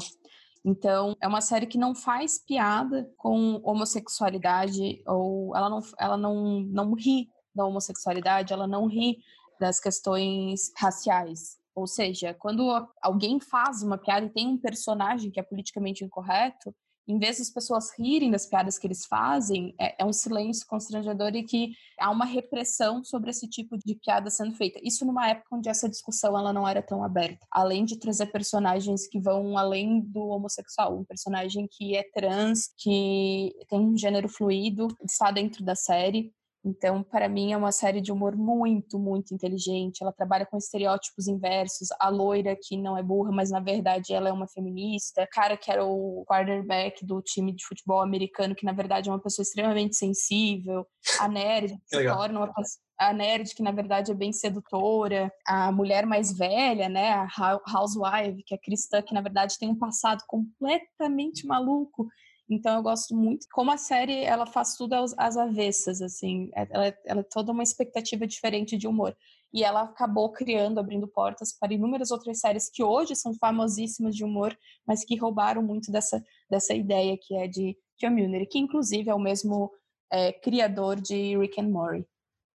[0.63, 6.61] Então, é uma série que não faz piada com homossexualidade, ou ela não, ela não,
[6.61, 9.17] não ri da homossexualidade, ela não ri
[9.59, 11.60] das questões raciais.
[11.75, 12.69] Ou seja, quando
[13.01, 16.73] alguém faz uma piada e tem um personagem que é politicamente incorreto,
[17.07, 21.35] em vez das pessoas rirem das piadas que eles fazem, é, é, um silêncio constrangedor
[21.35, 24.79] e que há uma repressão sobre esse tipo de piada sendo feita.
[24.83, 27.45] Isso numa época onde essa discussão ela não era tão aberta.
[27.51, 33.53] Além de trazer personagens que vão além do homossexual, um personagem que é trans, que
[33.67, 36.31] tem um gênero fluido, está dentro da série.
[36.63, 40.01] Então, para mim, é uma série de humor muito, muito inteligente.
[40.01, 41.89] Ela trabalha com estereótipos inversos.
[41.99, 45.23] A loira que não é burra, mas na verdade ela é uma feminista.
[45.23, 49.11] O cara que era o quarterback do time de futebol americano, que na verdade é
[49.11, 50.85] uma pessoa extremamente sensível.
[51.19, 52.53] A nerd que se torna uma
[52.99, 57.27] a nerd que na verdade é bem sedutora, a mulher mais velha, né, a
[57.75, 62.07] housewife, que é cristã, que na verdade tem um passado completamente maluco
[62.51, 63.47] então eu gosto muito.
[63.53, 67.53] Como a série ela faz tudo às avessas, assim, é, ela, é, ela é toda
[67.53, 69.15] uma expectativa diferente de humor.
[69.53, 74.23] E ela acabou criando, abrindo portas para inúmeras outras séries que hoje são famosíssimas de
[74.23, 79.15] humor, mas que roubaram muito dessa, dessa ideia que é de community, que inclusive é
[79.15, 79.71] o mesmo
[80.11, 82.05] é, criador de Rick and Morty.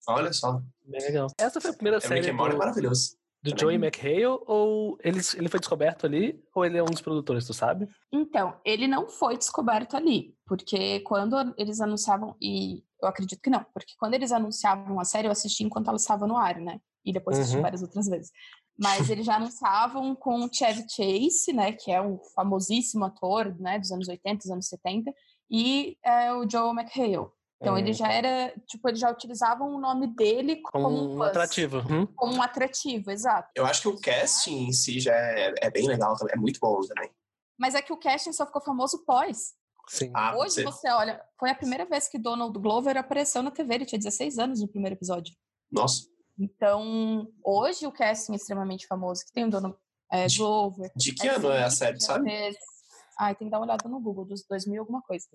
[0.08, 0.60] Olha só.
[0.84, 1.28] Bem legal.
[1.38, 2.20] Essa foi a primeira é, série.
[2.20, 3.60] Rick and Morty é maravilhoso do Também.
[3.60, 7.52] Joey McHale ou ele, ele foi descoberto ali ou ele é um dos produtores, tu
[7.52, 7.86] sabe?
[8.10, 13.62] Então, ele não foi descoberto ali, porque quando eles anunciavam, e eu acredito que não,
[13.74, 16.80] porque quando eles anunciavam a série, eu assisti enquanto ela estava no ar, né?
[17.04, 17.62] E depois assisti uhum.
[17.62, 18.30] várias outras vezes.
[18.78, 21.72] Mas eles já anunciavam com o Chevy Chase, né?
[21.72, 23.78] Que é um famosíssimo ator, né?
[23.78, 25.12] Dos anos 80, dos anos 70,
[25.50, 27.28] e é, o Joe McHale.
[27.60, 31.22] Então ele já era, tipo, eles já utilizavam o nome dele como, como um, um
[31.22, 31.78] atrativo.
[31.78, 32.06] Hum?
[32.14, 33.50] Como um atrativo, exato.
[33.54, 36.80] Eu acho que o casting em si já é, é bem legal, é muito bom
[36.82, 37.10] também.
[37.58, 39.54] Mas é que o casting só ficou famoso pós.
[39.88, 40.10] Sim.
[40.14, 43.86] Ah, Hoje você olha, foi a primeira vez que Donald Glover apareceu na TV, ele
[43.86, 45.34] tinha 16 anos no primeiro episódio.
[45.70, 46.06] Nossa.
[46.38, 49.76] Então, hoje o casting é extremamente famoso, que tem o Donald
[50.10, 50.90] é, Glover.
[50.96, 52.30] De que ano é a série, sabe?
[53.18, 55.26] Ai, tem que dar uma olhada no Google, dos 2000 alguma coisa.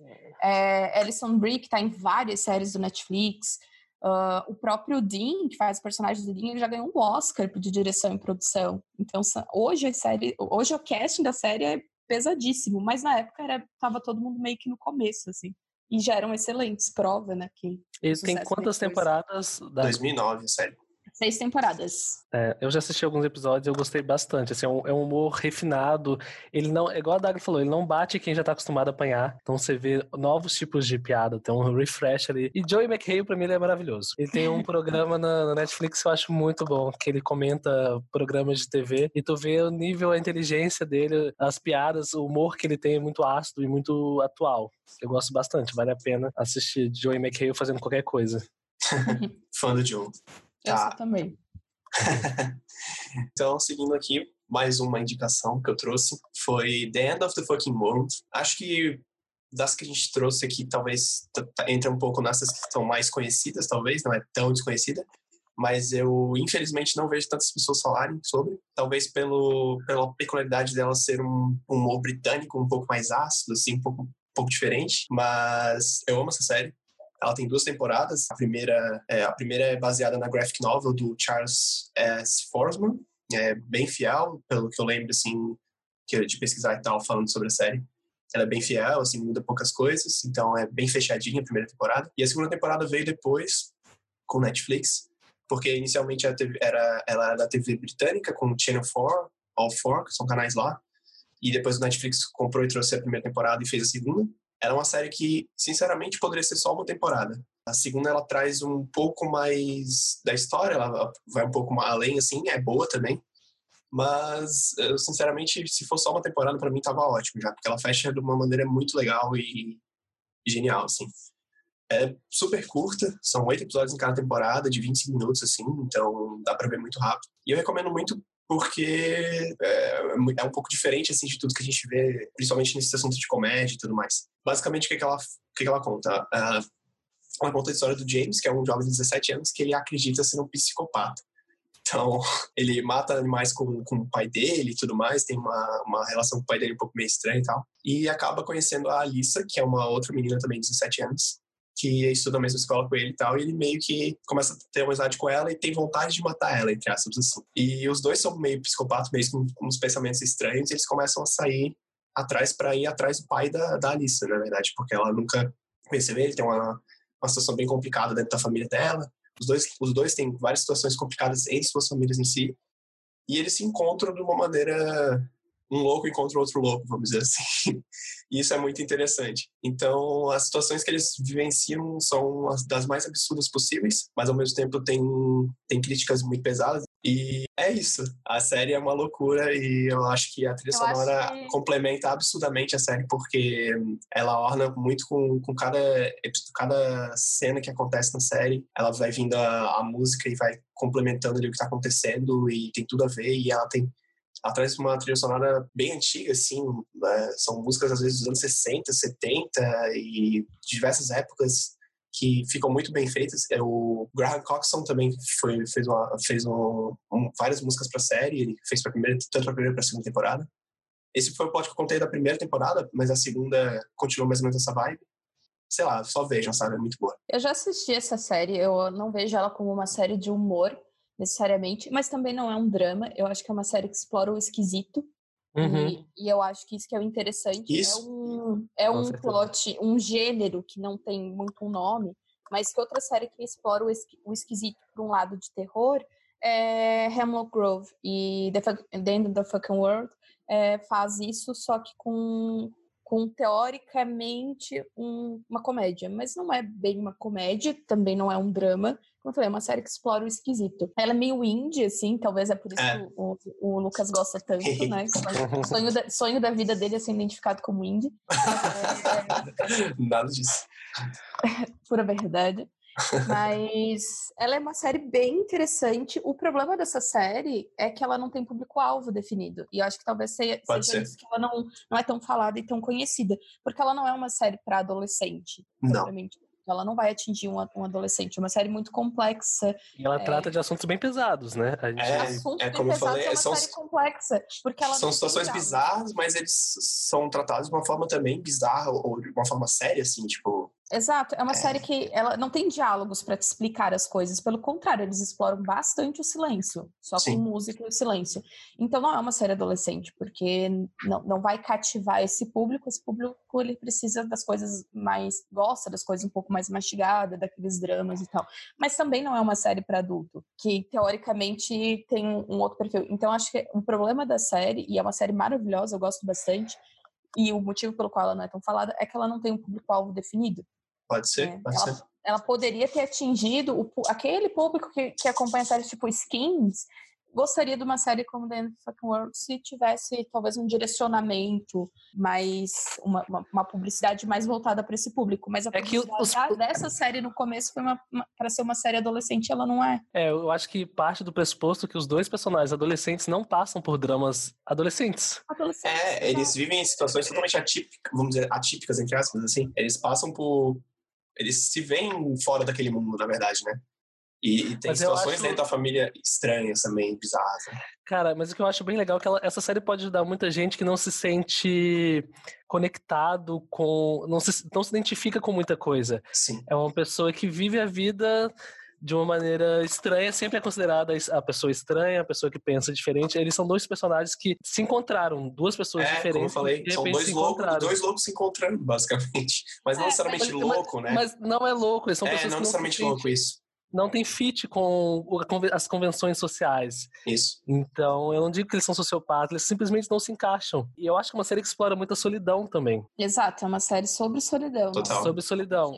[0.42, 3.58] É, Alison que tá em várias séries do Netflix.
[4.02, 7.46] Uh, o próprio Dean, que faz o personagem do Dean, ele já ganhou um Oscar
[7.58, 8.82] de direção e produção.
[8.98, 9.20] Então,
[9.52, 14.00] hoje a série, hoje o casting da série é pesadíssimo, mas na época era, tava
[14.00, 15.54] todo mundo meio que no começo, assim.
[15.90, 17.50] E já eram excelentes, prova, né?
[17.54, 19.60] Que e tem quantas temporadas?
[19.72, 19.82] Da...
[19.82, 20.76] 2009, série.
[21.12, 22.20] Seis temporadas.
[22.32, 24.52] É, eu já assisti alguns episódios e eu gostei bastante.
[24.52, 26.18] Assim, é, um, é um humor refinado.
[26.52, 28.90] Ele não, é igual a Dagra falou, ele não bate quem já tá acostumado a
[28.90, 29.36] apanhar.
[29.42, 32.50] Então você vê novos tipos de piada, tem um refresh ali.
[32.54, 34.14] E Joey McHale, pra mim, ele é maravilhoso.
[34.18, 38.60] Ele tem um programa na, Netflix que eu acho muito bom, que ele comenta programas
[38.60, 42.66] de TV e tu vê o nível, a inteligência dele, as piadas, o humor que
[42.66, 44.70] ele tem é muito ácido e muito atual.
[45.02, 48.42] Eu gosto bastante, vale a pena assistir Joey McHale fazendo qualquer coisa.
[49.54, 50.08] Fã do Joe.
[50.64, 50.90] Tá.
[50.90, 51.38] também.
[53.32, 57.72] então, seguindo aqui, mais uma indicação que eu trouxe foi The End of the Fucking
[57.72, 58.14] World.
[58.32, 59.00] Acho que
[59.52, 61.28] das que a gente trouxe aqui, talvez
[61.66, 65.04] entra um pouco nessas que estão mais conhecidas, talvez, não é tão desconhecida,
[65.58, 71.20] mas eu infelizmente não vejo tantas pessoas falarem sobre, talvez pelo, pela peculiaridade dela ser
[71.20, 76.00] um, um humor britânico um pouco mais ácido, assim, um pouco, um pouco diferente, mas
[76.08, 76.74] eu amo essa série.
[77.22, 78.30] Ela tem duas temporadas.
[78.30, 82.48] A primeira, é, a primeira é baseada na graphic novel do Charles S.
[82.50, 82.98] Forsman.
[83.32, 85.56] É bem fiel, pelo que eu lembro, assim,
[86.08, 87.84] de pesquisar e tal, falando sobre a série.
[88.34, 90.24] Ela é bem fiel, assim, muda poucas coisas.
[90.24, 92.10] Então é bem fechadinha a primeira temporada.
[92.16, 93.72] E a segunda temporada veio depois,
[94.26, 95.08] com Netflix.
[95.48, 100.26] Porque inicialmente era, ela era da TV britânica, com Channel 4, All 4, que são
[100.26, 100.80] canais lá.
[101.42, 104.28] E depois o Netflix comprou e trouxe a primeira temporada e fez a segunda.
[104.62, 107.40] Era uma série que, sinceramente, poderia ser só uma temporada.
[107.66, 112.48] A segunda, ela traz um pouco mais da história, ela vai um pouco além, assim,
[112.48, 113.22] é boa também.
[113.90, 117.78] Mas, eu, sinceramente, se for só uma temporada, para mim tava ótimo já, porque ela
[117.78, 119.78] fecha de uma maneira muito legal e
[120.46, 121.06] genial, assim.
[121.92, 126.54] É super curta, são oito episódios em cada temporada, de 25 minutos, assim, então dá
[126.54, 127.28] pra ver muito rápido.
[127.44, 130.00] E eu recomendo muito porque é,
[130.40, 133.28] é, um pouco diferente assim de tudo que a gente vê, principalmente nesse assunto de
[133.28, 134.26] comédia e tudo mais.
[134.44, 136.20] Basicamente, o que, é que, ela, o que, é que ela conta?
[136.34, 136.66] Uh,
[137.40, 139.72] ela conta a história do James, que é um jovem de 17 anos, que ele
[139.72, 141.22] acredita ser um psicopata.
[141.80, 142.18] Então,
[142.58, 146.40] ele mata animais com, com o pai dele e tudo mais, tem uma, uma relação
[146.40, 147.64] com o pai dele um pouco meio estranha e tal.
[147.84, 151.39] E acaba conhecendo a Alissa, que é uma outra menina também de 17 anos,
[151.80, 154.56] que estuda na mesma escola com ele e tal, e ele meio que começa a
[154.70, 157.40] ter amizade com ela e tem vontade de matar ela, entre aspas, assim.
[157.56, 161.22] E os dois são meio psicopatas, meio com, com uns pensamentos estranhos, e eles começam
[161.22, 161.74] a sair
[162.14, 165.54] atrás para ir atrás do pai da, da Alissa, na verdade, porque ela nunca
[165.88, 166.80] conheceu ele, tem uma,
[167.22, 169.10] uma situação bem complicada dentro da família dela.
[169.40, 172.54] Os dois, os dois têm várias situações complicadas entre suas famílias em si.
[173.28, 175.26] E eles se encontram de uma maneira
[175.70, 177.82] um louco encontra outro louco, vamos dizer assim.
[178.32, 179.48] E isso é muito interessante.
[179.60, 184.54] Então, as situações que eles vivenciam são as das mais absurdas possíveis, mas ao mesmo
[184.54, 185.00] tempo tem,
[185.66, 186.84] tem críticas muito pesadas.
[187.04, 188.04] E é isso.
[188.24, 191.46] A série é uma loucura e eu acho que a trilha eu sonora que...
[191.48, 193.72] complementa absurdamente a série porque
[194.14, 195.80] ela orna muito com, com cada,
[196.54, 198.64] cada cena que acontece na série.
[198.78, 202.70] Ela vai vindo a, a música e vai complementando ali o que está acontecendo e
[202.72, 203.34] tem tudo a ver.
[203.34, 203.90] E ela tem
[204.44, 206.62] ela traz uma trilha sonora bem antiga, assim,
[206.94, 207.32] né?
[207.36, 209.60] são músicas às vezes dos anos 60, 70
[209.94, 211.76] e diversas épocas
[212.12, 213.42] que ficam muito bem feitas.
[213.50, 218.04] É o Graham Coxon também foi, fez, uma, fez um, um, várias músicas para a
[218.04, 220.48] série, ele fez primeira, tanto para a primeira para a segunda temporada.
[221.14, 224.40] Esse foi o plot que eu contei da primeira temporada, mas a segunda continuou mais
[224.40, 225.00] ou menos essa vibe.
[225.68, 226.76] Sei lá, só vejam, sabe?
[226.76, 227.16] É muito boa.
[227.28, 230.76] Eu já assisti essa série, eu não vejo ela como uma série de humor,
[231.20, 233.12] necessariamente, mas também não é um drama.
[233.14, 235.04] Eu acho que é uma série que explora o esquisito.
[235.54, 235.88] Uhum.
[235.88, 237.76] E, e, eu acho que isso que é o interessante.
[237.76, 238.00] É isso.
[238.74, 242.16] É um, é um plot, um gênero que não tem muito um nome,
[242.50, 246.02] mas que outra série que explora o, esqui, o esquisito por um lado de terror
[246.42, 247.90] é Hemlock Grove.
[248.02, 250.10] E The, the End of the Fucking World
[250.48, 252.70] é, faz isso, só que com,
[253.10, 258.52] com teoricamente um, uma comédia, mas não é bem uma comédia, também não é um
[258.52, 258.96] drama.
[259.20, 260.88] Como eu falei, é uma série que explora o esquisito.
[260.96, 263.00] Ela é meio indie, assim, talvez é por isso é.
[263.00, 265.06] que o, o, Lucas gosta tanto, né?
[265.66, 268.12] Sonho da, sonho da vida dele é ser identificado como indie.
[269.98, 270.64] Nada disso.
[271.88, 272.68] Pura verdade.
[273.26, 276.20] Mas ela é uma série bem interessante.
[276.24, 279.66] O problema dessa série é que ela não tem público-alvo definido.
[279.72, 282.58] E eu acho que talvez seja, seja isso que ela não, não é tão falada
[282.58, 283.36] e tão conhecida.
[283.64, 285.64] Porque ela não é uma série para adolescente.
[285.82, 286.06] Não.
[286.68, 288.38] Ela não vai atingir um, um adolescente.
[288.38, 289.74] É uma série muito complexa.
[289.98, 290.24] E ela é...
[290.24, 291.76] trata de assuntos bem pesados, né?
[291.82, 292.02] A gente...
[292.02, 294.44] É, assuntos é como eu falei, é uma são, série complexa.
[294.62, 299.20] Porque ela são situações bizarras, mas eles são tratados de uma forma também bizarra ou
[299.20, 301.54] de uma forma séria, assim, tipo Exato, é uma é.
[301.54, 305.62] série que ela não tem diálogos para te explicar as coisas, pelo contrário, eles exploram
[305.62, 307.36] bastante o silêncio, só Sim.
[307.36, 308.42] com música e o silêncio.
[308.78, 310.68] Então não é uma série adolescente, porque
[311.04, 316.02] não, não vai cativar esse público, esse público ele precisa das coisas mais, gosta das
[316.02, 318.44] coisas um pouco mais mastigadas, daqueles dramas e tal.
[318.76, 323.06] Mas também não é uma série para adulto, que teoricamente tem um outro perfil.
[323.10, 326.76] Então acho que o problema da série, e é uma série maravilhosa, eu gosto bastante,
[327.36, 329.52] e o motivo pelo qual ela não é tão falada é que ela não tem
[329.52, 330.66] um público-alvo definido.
[331.10, 332.04] Pode ser, é, pode ela, ser.
[332.24, 336.86] Ela poderia ter atingido o, aquele público que, que acompanha séries tipo Skins,
[337.34, 341.90] gostaria de uma série como The End of Fucking World se tivesse talvez um direcionamento
[342.14, 342.70] mais
[343.02, 346.34] uma, uma, uma publicidade mais voltada para esse público mas a é que os...
[346.56, 347.82] dessa série no começo foi
[348.36, 350.00] para ser uma série adolescente ela não é.
[350.12, 353.96] É eu acho que parte do pressuposto que os dois personagens adolescentes não passam por
[353.96, 359.44] dramas adolescentes, adolescentes é eles vivem em situações totalmente atípicas vamos dizer atípicas entre aspas
[359.44, 359.70] assim.
[359.76, 360.76] Eles passam por
[361.40, 362.12] eles se veem
[362.44, 363.80] fora daquele mundo na verdade né
[364.42, 365.42] e, e tem situações acho...
[365.42, 367.62] dentro da família estranhas também, bizarras.
[367.70, 367.78] Né?
[368.06, 370.24] Cara, mas o que eu acho bem legal é que ela, essa série pode ajudar
[370.24, 372.24] muita gente que não se sente
[372.66, 374.24] conectado com.
[374.28, 376.22] não se, não se identifica com muita coisa.
[376.32, 376.64] Sim.
[376.70, 378.52] É uma pessoa que vive a vida
[379.00, 383.38] de uma maneira estranha, sempre é considerada a pessoa estranha, a pessoa que pensa diferente.
[383.38, 386.52] Eles são dois personagens que se encontraram, duas pessoas é, diferentes.
[386.52, 389.64] Como eu falei, são dois loucos, dois loucos se encontrando, basicamente.
[389.84, 391.12] Mas não é, necessariamente mas, louco, né?
[391.12, 393.60] Mas não é louco, eles são é, pessoas não que não necessariamente louco isso
[393.92, 395.26] não tem fit com
[395.72, 397.08] as convenções sociais.
[397.26, 397.60] Isso.
[397.66, 400.88] Então, eu não digo que eles são sociopatas, eles simplesmente não se encaixam.
[400.96, 403.04] E eu acho que é uma série que explora muito a solidão também.
[403.18, 404.92] Exato, é uma série sobre solidão.
[404.92, 405.22] Total.
[405.22, 405.92] Sobre solidão.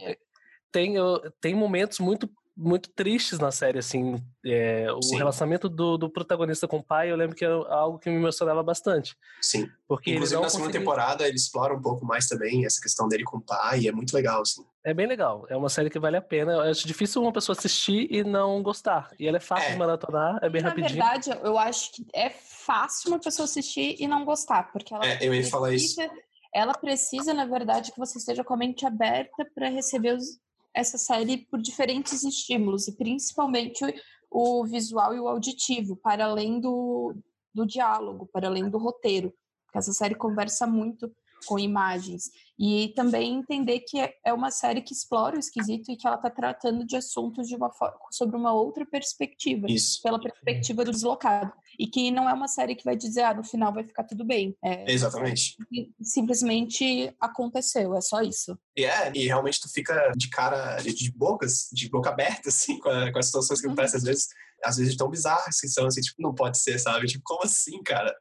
[0.73, 0.95] Tem,
[1.41, 4.23] tem momentos muito muito tristes na série, assim.
[4.45, 5.17] É, o Sim.
[5.17, 8.63] relacionamento do, do, protagonista com o pai, eu lembro que é algo que me emocionava
[8.63, 9.17] bastante.
[9.41, 9.69] Sim.
[9.89, 13.39] Porque Inclusive, na segunda temporada, ele explora um pouco mais também essa questão dele com
[13.39, 14.63] o pai, e é muito legal, assim.
[14.85, 15.47] É bem legal.
[15.49, 16.53] É uma série que vale a pena.
[16.53, 19.11] Eu acho difícil uma pessoa assistir e não gostar.
[19.19, 19.73] E ela é fácil É.
[19.73, 20.95] de maratonar, é bem Na rapidinho.
[20.95, 25.19] verdade, eu acho que é fácil uma pessoa assistir e não gostar, porque ela É,
[25.27, 25.95] eu ia falar isso.
[25.97, 26.23] precisa,
[26.55, 30.39] ela precisa, na verdade, que você esteja com a mente aberta para receber os-
[30.75, 33.85] essa série por diferentes estímulos, e principalmente
[34.31, 37.15] o, visual e o auditivo, para além do,
[37.55, 39.33] do diálogo, para além do roteiro.
[39.67, 41.15] Porque essa série conversa muito
[41.47, 42.31] com imagens.
[42.59, 46.17] E também entender que é- é uma série que explora o esquisito e que ela
[46.17, 50.01] está tratando de assuntos de uma fo- sobre uma outra perspectiva Isso.
[50.03, 51.53] pela perspectiva do deslocado.
[51.79, 54.25] E que não é uma série que vai dizer, ah, no final vai ficar tudo
[54.25, 54.55] bem.
[54.63, 55.57] É, Exatamente.
[56.03, 58.57] simplesmente aconteceu, é só isso.
[58.77, 62.79] E é, e realmente tu fica de cara, de, de bocas, de boca aberta, assim,
[62.79, 63.73] com, a- com as situações que Uhum.
[63.73, 64.29] acontecem, às vezes,
[64.65, 67.07] às vezes tão bizarras que são, assim, tipo, não pode ser, sabe?
[67.07, 68.15] Tipo, como assim, cara?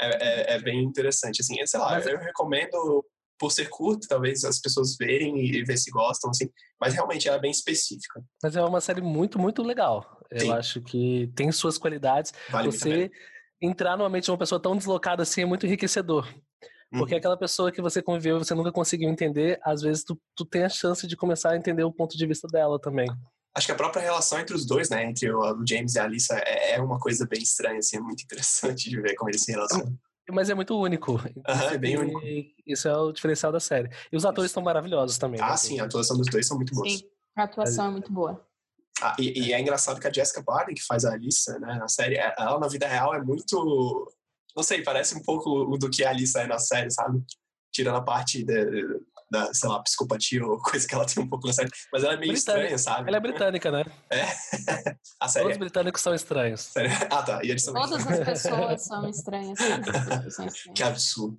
[0.00, 1.54] É, é, é bem interessante, assim.
[1.66, 3.04] Sei lá, eu recomendo,
[3.38, 6.48] por ser curto, talvez as pessoas verem e ver se gostam, assim,
[6.80, 8.22] mas realmente ela é bem específica.
[8.42, 10.20] Mas é uma série muito, muito legal.
[10.36, 10.48] Sim.
[10.48, 12.32] Eu acho que tem suas qualidades.
[12.50, 13.10] Vale você
[13.60, 16.26] entrar numa mente de uma pessoa tão deslocada assim é muito enriquecedor.
[16.90, 17.18] Porque Uhum.
[17.18, 20.68] aquela pessoa que você conviveu, você nunca conseguiu entender, às vezes tu, tu tem a
[20.68, 23.08] chance de começar a entender o ponto de vista dela também.
[23.56, 26.34] Acho que a própria relação entre os dois, né, entre o, James e a Alissa,
[26.44, 29.52] é, é uma coisa bem estranha, assim, é muito interessante de ver como eles se
[29.52, 29.96] relacionam.
[30.30, 31.20] Mas é muito único.
[31.46, 32.20] Aham, é bem único.
[32.66, 33.90] Isso é o diferencial da série.
[34.10, 35.38] E os atores estão maravilhosos também.
[35.38, 35.46] né?
[35.48, 36.92] Ah, sim, a atuação dos dois são muito boas.
[36.92, 37.02] Sim,
[37.36, 38.44] a atuação é muito boa.
[39.02, 41.88] Ah, e, e é engraçado que a Jessica Barden, que faz a Alissa, né, na
[41.88, 44.10] série, é- ela na vida real é muito.
[44.56, 47.22] Não sei, parece um pouco o do que a Alissa é na série, sabe?
[47.70, 48.54] Tirando a parte da,
[49.34, 51.70] da sei lá, psicopatia ou coisa que ela tem um pouco na série.
[51.92, 52.64] Mas ela é meio Britânica.
[52.64, 53.08] estranha, sabe?
[53.08, 53.84] Ela é britânica, né?
[55.20, 55.44] A série.
[55.44, 56.60] Todos os britânicos são estranhos.
[56.62, 57.40] série- Ah, tá.
[57.44, 57.82] E eles também.
[57.82, 59.58] Todas as pessoas são estranhas.
[59.58, 60.74] todas as pessoas são estranhas.
[60.76, 61.36] Que absurdo.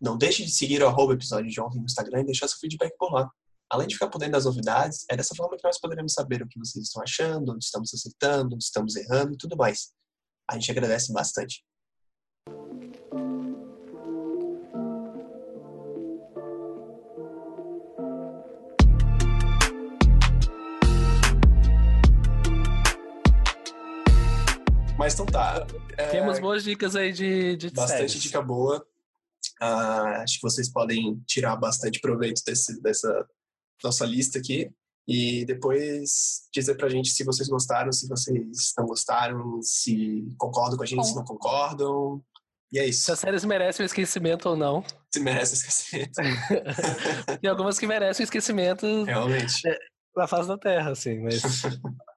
[0.00, 2.92] Não deixe de seguir o arroba episódio de ontem no Instagram e deixar seu feedback
[2.98, 3.30] por lá.
[3.72, 6.46] Além de ficar por dentro das novidades, é dessa forma que nós poderemos saber o
[6.46, 9.94] que vocês estão achando, onde estamos acertando, onde estamos errando e tudo mais.
[10.46, 11.64] A gente agradece bastante.
[24.98, 25.66] Mas então tá.
[25.96, 28.22] É, Temos boas dicas aí de, de bastante séries.
[28.22, 28.86] dica boa.
[29.58, 33.26] Ah, acho que vocês podem tirar bastante proveito desse, dessa
[33.82, 34.70] nossa lista aqui.
[35.06, 40.84] E depois dizer pra gente se vocês gostaram, se vocês não gostaram, se concordam com
[40.84, 42.22] a gente, se não concordam.
[42.72, 43.02] E é isso.
[43.02, 44.84] Se as séries merecem o esquecimento ou não.
[45.12, 46.12] Se merece esquecimento.
[47.40, 49.60] Tem algumas que merecem o esquecimento Realmente.
[50.16, 51.42] na face da Terra, assim, mas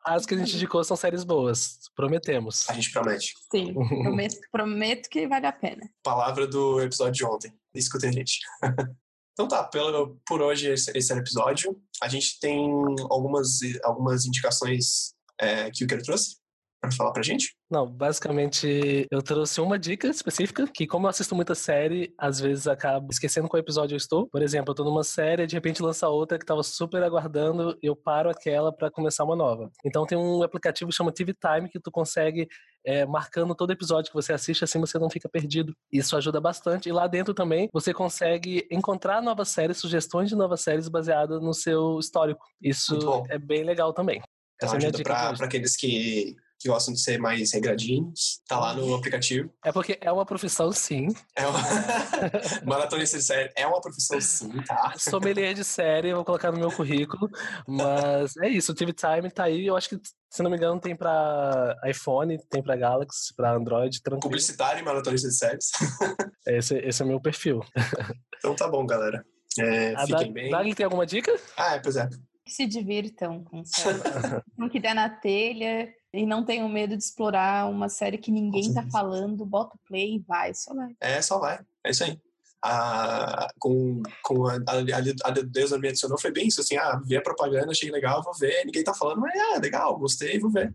[0.05, 2.69] as que a gente indicou são séries boas, prometemos.
[2.69, 3.33] A gente promete.
[3.51, 5.81] Sim, prometo, prometo que vale a pena.
[6.03, 7.53] Palavra do episódio de ontem.
[7.73, 8.39] Escutem a gente.
[9.35, 11.77] Então tá, pelo, por hoje esse, esse o episódio.
[12.01, 12.71] A gente tem
[13.09, 16.37] algumas, algumas indicações é, que o Kero trouxe
[16.87, 17.55] para falar pra gente.
[17.69, 22.67] Não, basicamente eu trouxe uma dica específica, que como eu assisto muita série, às vezes
[22.67, 24.27] acabo esquecendo qual episódio eu estou.
[24.27, 27.95] Por exemplo, eu tô numa série, de repente lança outra que tava super aguardando, eu
[27.95, 29.71] paro aquela para começar uma nova.
[29.83, 32.47] Então tem um aplicativo que chama TV Time que tu consegue
[32.85, 35.75] é, marcando todo episódio que você assiste, assim você não fica perdido.
[35.91, 36.87] Isso ajuda bastante.
[36.87, 41.53] E lá dentro também você consegue encontrar novas séries, sugestões de novas séries baseadas no
[41.53, 42.45] seu histórico.
[42.61, 44.21] Isso é bem legal também.
[44.55, 48.41] Então Essa é a minha ajuda pra aqueles que, que gostam de ser mais regradinhos.
[48.47, 49.51] Tá lá no aplicativo.
[49.63, 51.07] É porque é uma profissão, sim.
[51.35, 51.59] É uma...
[52.65, 54.93] Maratonista de série é uma profissão sim, tá?
[54.97, 57.29] Sommelier de série, eu vou colocar no meu currículo.
[57.67, 59.65] Mas é isso, o TV Time tá aí.
[59.67, 59.99] Eu acho que,
[60.29, 64.21] se não me engano, tem pra iPhone, tem pra Galaxy, pra Android, tranquilo.
[64.21, 65.71] Publicitário e maratonista de séries.
[66.47, 67.61] Esse, esse é o meu perfil.
[68.37, 69.25] Então tá bom, galera.
[69.57, 70.51] É, A fiquem Dag- bem.
[70.51, 71.35] Dagli tem alguma dica?
[71.57, 72.07] Ah, é, pois é.
[72.45, 73.63] Que se divirtam com
[74.55, 78.73] não que der na telha e não tenham medo de explorar uma série que ninguém
[78.73, 80.95] tá falando, bota o play e vai, só vai.
[80.99, 81.59] É, só vai.
[81.83, 82.19] É isso aí.
[82.63, 87.15] Ah, com, com a, a, a Deus me adicionou, foi bem isso, assim, ah, vi
[87.15, 90.73] a propaganda, achei legal, vou ver, ninguém tá falando, mas ah, legal, gostei, vou ver.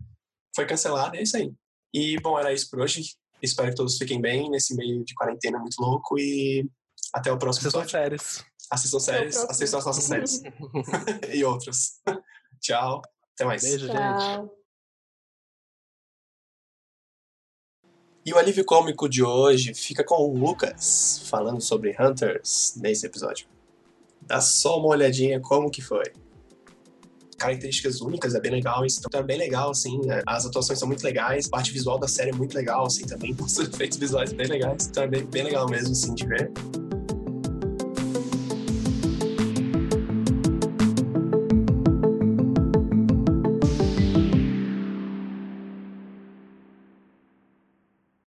[0.55, 1.53] Foi cancelado, é isso aí.
[1.93, 3.15] E, bom, era isso por hoje.
[3.41, 6.69] Espero que todos fiquem bem nesse meio de quarentena muito louco e
[7.13, 7.99] até o próximo são episódio.
[7.99, 8.45] férias.
[8.69, 10.41] Assistam séries, assistam as nossas séries.
[11.33, 11.99] e outras.
[12.61, 13.01] Tchau,
[13.33, 13.63] até mais.
[13.63, 14.60] Beijo, gente.
[18.25, 23.47] E o alívio cômico de hoje fica com o Lucas, falando sobre Hunters nesse episódio.
[24.21, 26.03] Dá só uma olhadinha como que foi.
[27.37, 28.85] características únicas, é bem legal.
[28.85, 29.99] Então é bem legal, assim.
[30.11, 33.03] É, as atuações são muito legais, a parte visual da série é muito legal, assim,
[33.05, 33.35] também.
[33.41, 34.87] Os efeitos visuais bem legais.
[34.87, 36.51] Então é bem, bem legal mesmo, assim, de ver.